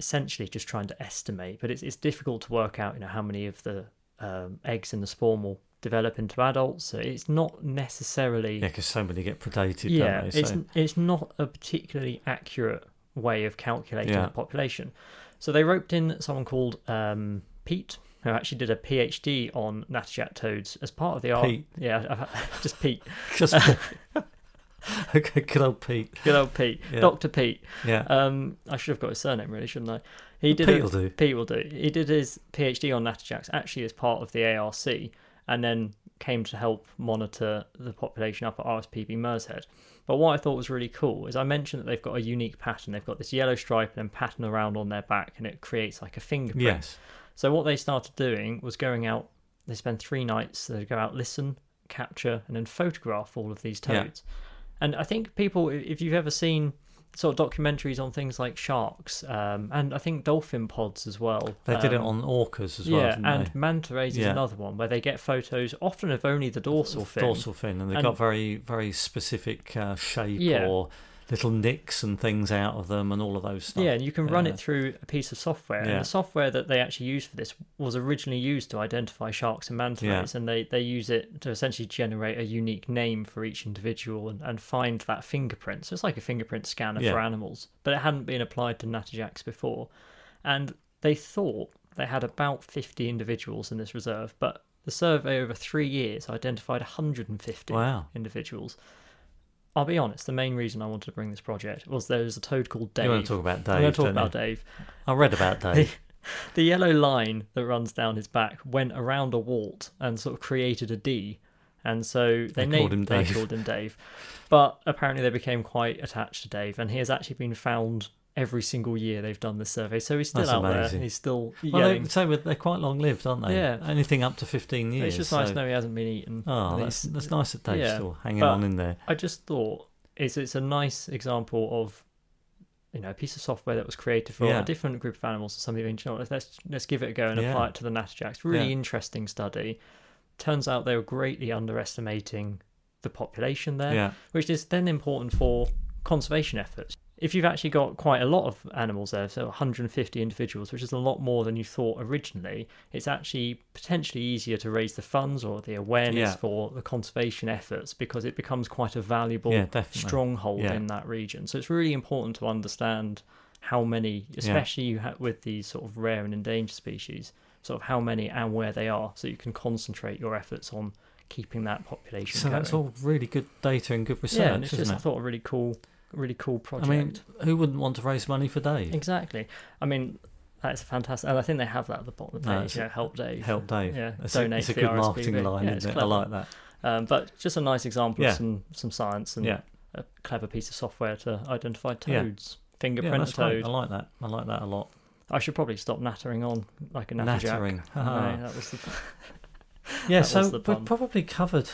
[0.00, 1.60] essentially just trying to estimate.
[1.60, 3.84] But it's, it's difficult to work out, you know, how many of the
[4.24, 6.84] um, eggs in the spawn will develop into adults.
[6.84, 10.40] So it's not necessarily Yeah, because so many get predated, yeah, they?
[10.40, 14.22] it's So, it's not a particularly accurate way of calculating Yeah.
[14.26, 14.92] the population.
[15.38, 20.32] So they roped in someone called um, Pete, who actually did a PhD on natterjack
[20.34, 21.44] toads as part of the art.
[21.48, 21.66] Pete.
[21.78, 22.26] Yeah,
[22.62, 23.02] just Pete.
[23.36, 23.54] just
[25.14, 26.14] okay, good old Pete.
[26.24, 27.00] Good old Pete, Yeah.
[27.00, 27.62] Doctor Pete.
[27.86, 30.00] Yeah, Um, I should have got his surname really, shouldn't I?
[30.44, 30.66] He did.
[30.66, 31.10] Pete a- will do.
[31.10, 31.68] Pete will do.
[31.70, 35.10] He did his PhD on natterjacks actually as part of the ARC,
[35.48, 39.66] and then came to help monitor the population up at RSPB Mersehead.
[40.06, 42.58] But what I thought was really cool is I mentioned that they've got a unique
[42.58, 42.92] pattern.
[42.92, 46.02] They've got this yellow stripe and then pattern around on their back, and it creates
[46.02, 46.62] like a fingerprint.
[46.62, 46.98] Yes.
[47.34, 49.30] So what they started doing was going out.
[49.66, 50.66] They spend three nights.
[50.66, 53.94] They go out, listen, capture, and then photograph all of these toads.
[53.94, 54.02] Yeah.
[54.04, 54.22] toads.
[54.80, 56.74] And I think people, if you've ever seen
[57.16, 61.54] sort of documentaries on things like sharks, um, and I think dolphin pods as well.
[61.64, 63.50] They did it um, on orcas as yeah, well, didn't and they?
[63.54, 67.22] manta rays is another one where they get photos often of only the dorsal fin.
[67.22, 70.66] Dorsal fin, and they've And- got very, very specific uh, shape Yeah.
[70.66, 70.88] or
[71.30, 73.82] little nicks and things out of them, and all of those stuff.
[73.82, 74.52] Yeah, and you can run Yeah.
[74.52, 75.84] it through a piece of software.
[75.84, 75.90] Yeah.
[75.92, 79.68] And the software that they actually used for this was originally used to identify sharks
[79.68, 80.20] and manta Yeah.
[80.20, 84.28] rays, and they, they use it to essentially generate a unique name for each individual
[84.28, 85.86] and, and find that fingerprint.
[85.86, 87.12] So it's like a fingerprint scanner Yeah.
[87.12, 89.88] for animals, but it hadn't been applied to natterjacks before.
[90.44, 95.54] And they thought they had about 50 individuals in this reserve, but the survey over
[95.54, 98.06] three years identified 150 Wow.
[98.14, 98.76] individuals.
[99.76, 102.40] I'll be honest, the main reason I wanted to bring this project was there's a
[102.40, 103.06] toad called Dave.
[103.06, 103.80] You want to talk about Dave?
[103.80, 104.40] Going to talk about you?
[104.40, 104.64] Dave.
[105.06, 105.98] I read about Dave.
[106.54, 110.40] The yellow line that runs down his back went around a wart and sort of
[110.40, 111.38] created a D.
[111.84, 113.98] And so they, They named called him they called him Dave.
[114.48, 118.62] But apparently they became quite attached to Dave and he has actually been found every
[118.62, 120.00] single year they've done this survey.
[120.00, 120.88] So he's still That's out there.
[121.00, 122.02] He's still well, yelling.
[122.04, 123.54] they, so they're quite long lived, aren't they?
[123.54, 123.78] Yeah.
[123.86, 125.08] Anything up to fifteen years.
[125.08, 126.42] it's just nice to know he hasn't been eaten.
[126.46, 128.96] Oh, that's that's nice that Dave's yeah, still hanging on in there.
[129.06, 132.02] I just thought it's it's a nice example of
[132.92, 134.60] you know a piece of software that was created for Yeah.
[134.60, 135.84] a different group of animals or something.
[135.84, 137.50] You know, let's let's give it a go and Yeah.
[137.50, 138.44] apply it to the natterjacks.
[138.44, 138.72] Really Yeah.
[138.72, 139.78] interesting study.
[140.38, 142.60] Turns out they were greatly underestimating
[143.02, 145.68] the population there, which is then important for
[146.02, 146.96] conservation efforts.
[147.16, 150.90] If you've actually got quite a lot of animals there, so 150 individuals, which is
[150.90, 155.44] a lot more than you thought originally, it's actually potentially easier to raise the funds
[155.44, 156.36] or the awareness Yeah.
[156.36, 160.74] for the conservation efforts because it becomes quite a valuable yeah, stronghold Yeah.
[160.74, 161.46] in that region.
[161.46, 163.22] So it's really important to understand
[163.60, 167.86] how many, especially you ha- with these sort of rare and endangered species, sort of
[167.86, 170.92] how many and where they are, so you can concentrate your efforts on
[171.30, 172.60] keeping that population So going.
[172.60, 175.16] that's all really good data and good research, yeah, and it's isn't just I thought
[175.18, 175.78] a really cool,
[176.16, 176.90] really cool project.
[176.90, 178.94] I mean, who wouldn't want to raise money for Dave?
[178.94, 179.46] exactly.
[179.80, 180.18] I mean,
[180.62, 182.76] that's a fantastic, and I think they have that at the bottom of the page.
[182.76, 183.44] you know, help Dave.
[183.44, 183.96] Help Dave.
[183.96, 185.96] Yeah, It's donate a, it's a good the marketing line, Yeah, isn't it?
[185.98, 186.48] I like that.
[186.82, 188.30] Um, but just a nice example Yeah.
[188.30, 189.60] of some some science and Yeah,
[189.94, 192.58] a clever piece of software to identify toads.
[192.80, 193.50] Fingerprint toad.
[193.52, 193.64] great.
[193.64, 194.08] I like that.
[194.20, 194.90] I like that a lot.
[195.30, 197.42] I should probably stop nattering on like a natterjack.
[197.44, 197.76] Nattering.
[197.96, 198.36] No, Ah.
[198.40, 198.78] that was the,
[200.08, 201.70] Yeah, That so we've probably covered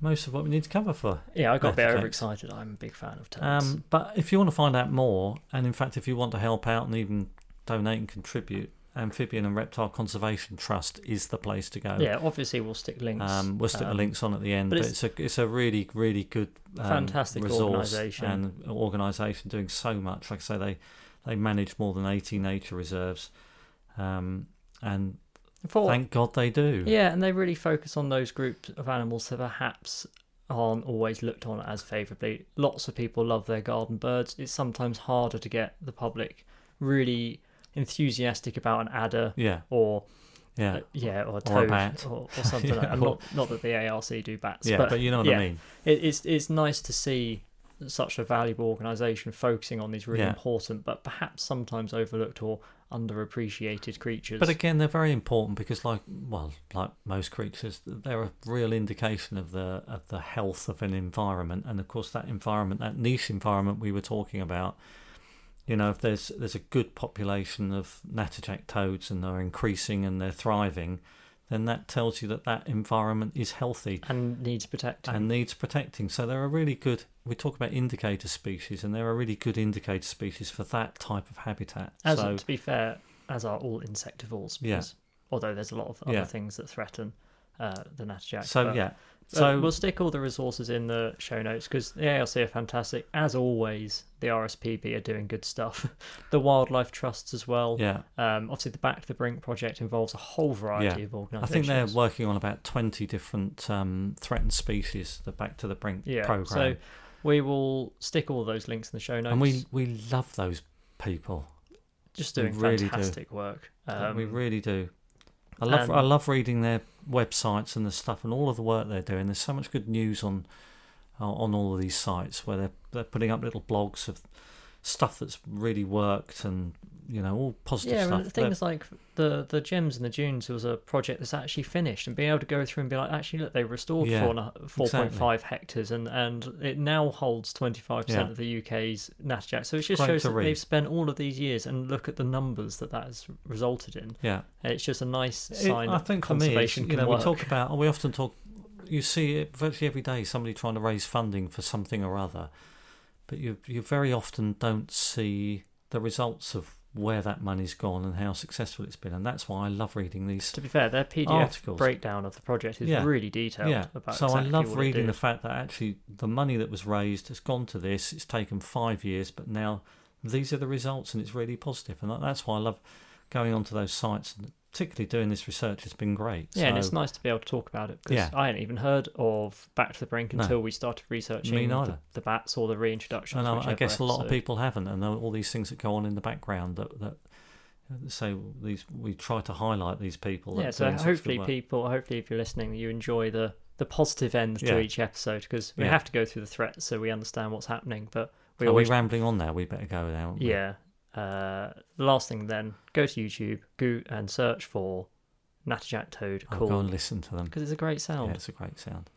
[0.00, 1.20] most of what we need to cover for.
[1.34, 2.52] yeah, I got a bit overexcited.
[2.52, 3.44] I'm a big fan of toads.
[3.44, 6.32] Um, but if you want to find out more, and in fact, if you want
[6.32, 7.30] to help out and even
[7.66, 11.96] donate and contribute, Amphibian and Reptile Conservation Trust is the place to go.
[12.00, 13.30] yeah, obviously we'll stick links.
[13.30, 15.38] Um, we'll stick the um, links on at the end, but but, it's, a it's
[15.38, 16.48] a really really good
[16.78, 18.26] um, Fantastic organisation.
[18.26, 20.30] and organisation doing so much.
[20.30, 20.78] Like I say, they
[21.24, 23.30] they manage more than eighty nature reserves,
[23.96, 24.48] um,
[24.82, 25.18] and
[25.66, 26.84] For- thank God they do.
[26.86, 30.06] Yeah, and they really focus on those groups of animals that perhaps
[30.48, 32.46] aren't always looked on as favourably.
[32.56, 34.34] Lots of people love their garden birds.
[34.38, 36.44] It's sometimes harder to get the public
[36.80, 37.40] really
[37.74, 40.04] enthusiastic about an adder yeah, or
[40.56, 42.04] yeah, uh, yeah, or a Or toad bat.
[42.08, 42.92] or, or something like that.
[42.94, 44.76] or- Not not that the ARC do bats, yeah.
[44.76, 45.36] but, But, you know what yeah.
[45.36, 45.58] I mean.
[45.84, 47.42] it, it's it's nice to see
[47.86, 50.28] such a valuable organisation focusing on these really Yeah.
[50.30, 52.58] important but perhaps sometimes overlooked or
[52.90, 54.40] underappreciated creatures.
[54.40, 59.38] But again, they're very important because, like, well, like most creatures, they're a real indication
[59.38, 61.64] of the of the health of an environment.
[61.66, 64.76] And of course, that environment, that niche environment we were talking about,
[65.66, 70.20] you know, if there's there's a good population of natterjack toads and they're increasing and
[70.20, 71.00] they're thriving,
[71.50, 75.14] then that tells you that that environment is healthy and needs protecting.
[75.14, 76.08] and needs protecting.
[76.08, 77.04] So they're a really good.
[77.24, 81.30] We talk about indicator species, and they're a really good indicator species for that type
[81.30, 81.92] of habitat.
[82.04, 82.98] As so to be fair,
[83.28, 84.58] as are all insectivores.
[84.60, 84.82] Yeah.
[85.30, 86.24] Although there's a lot of other Yeah.
[86.24, 87.12] things that threaten
[87.58, 88.44] uh, the natterjack.
[88.44, 88.86] so but, yeah.
[88.86, 88.90] uh,
[89.26, 93.06] So we'll stick all the resources in the show notes because the ARC are fantastic.
[93.12, 95.86] As always, the RSPB are doing good stuff.
[96.30, 97.76] the wildlife trusts as well.
[97.78, 97.98] yeah.
[98.16, 101.04] Um, obviously, the Back to the Brink project involves a whole variety Yeah.
[101.06, 101.50] of organisations.
[101.50, 105.74] I think they're working on about 20 different um, threatened species, the Back to the
[105.74, 106.24] Brink yeah.
[106.24, 106.46] program.
[106.46, 106.76] So
[107.22, 109.32] we will stick all those links in the show notes.
[109.32, 110.62] and we, we love those
[110.98, 111.46] people.
[112.14, 112.88] just doing really do.
[112.88, 113.70] fantastic work.
[113.86, 114.88] Um, we really do.
[115.60, 118.62] I love and- I love reading their websites and the stuff and all of the
[118.62, 119.26] work they're doing.
[119.26, 120.46] There's so much good news on
[121.20, 124.22] uh, on all of these sites where they're they're putting up little blogs of
[124.82, 126.72] stuff that's really worked and
[127.10, 128.20] you know all positive yeah, stuff.
[128.22, 128.86] and things like
[129.16, 132.38] the the gems and the dunes was a project that's actually finished, and being able
[132.38, 135.42] to go through and be like, actually, look, they restored Yeah, four and a- 4.5
[135.42, 139.66] hectares, and and it now holds twenty five percent of the UK's natterjack.
[139.66, 140.46] So it just Great shows that read.
[140.46, 143.96] they've spent all of these years, and look at the numbers that that has resulted
[143.96, 144.16] in.
[144.22, 145.88] yeah, And it's just a nice It- sign.
[145.88, 147.18] I that think for me, conservation you can know, work.
[147.18, 148.34] we talk about, we often talk,
[148.88, 152.50] you see it virtually every day, somebody trying to raise funding for something or other,
[153.26, 158.16] but you you very often don't see the results of where that money's gone and
[158.16, 160.50] how successful it's been, and that's why I love reading these.
[160.52, 161.78] to be fair, their PDF articles.
[161.78, 163.04] breakdown of the project is Yeah.
[163.04, 163.70] really detailed.
[163.70, 166.84] Yeah, about so exactly I love reading the fact that actually the money that was
[166.86, 168.12] raised has gone to this.
[168.12, 169.82] It's taken five years, but now
[170.24, 171.98] these are the results, and it's really positive.
[172.02, 172.80] and that's why I love
[173.30, 176.48] going onto those sites and particularly doing this research has been great.
[176.54, 178.30] Yeah, and it's nice to be able to talk about it because Yeah.
[178.32, 180.42] I hadn't even heard of Back to the Brink No.
[180.42, 183.38] until we started researching the, the bats or the reintroduction.
[183.40, 185.94] And I, I guess a lot of people haven't, and all these things that go
[185.94, 187.16] on in the background that that
[188.06, 190.60] so these we try to highlight these people.
[190.62, 193.84] Yeah, so doing such good hopefully people, hopefully if you're listening, you enjoy the the
[193.86, 194.78] positive end to Yeah.
[194.78, 195.90] each episode because we Yeah.
[195.90, 198.08] have to go through the threats so we understand what's happening.
[198.12, 199.52] But we Are always, we rambling on now?
[199.54, 200.36] We better go now.
[200.38, 200.74] yeah.
[201.14, 205.08] Uh, the last thing then, go to YouTube, go and search for
[205.66, 207.44] Natterjack Toad I'll go and listen to them.
[207.46, 208.34] because it's a great Yeah, sound.
[208.36, 209.10] it's a great sound.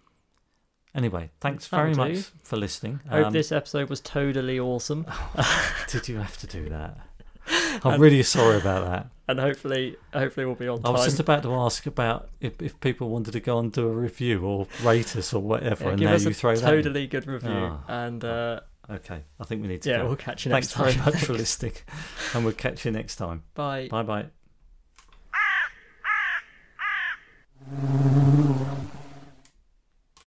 [0.95, 2.15] Anyway, thanks That'll very do.
[2.19, 2.99] much for listening.
[3.09, 5.05] Hope Um, this episode was totally awesome,
[5.87, 6.97] Did you have to do that?
[7.83, 9.07] I'm really sorry about that.
[9.27, 10.93] and hopefully, hopefully we'll be on I time.
[10.93, 13.91] was just about to ask about if, if people wanted to go and do a
[13.91, 16.61] review or rate us or whatever, Yeah, and give now us you a throw that.
[16.61, 17.83] totally good review, Oh.
[17.87, 20.07] and uh, Okay, I think we need to yeah, go.
[20.07, 21.05] we'll catch you Thanks next very time.
[21.13, 21.73] much for listening,
[22.33, 23.43] and we'll catch you next time.
[23.53, 23.87] Bye.
[23.89, 24.25] Bye bye.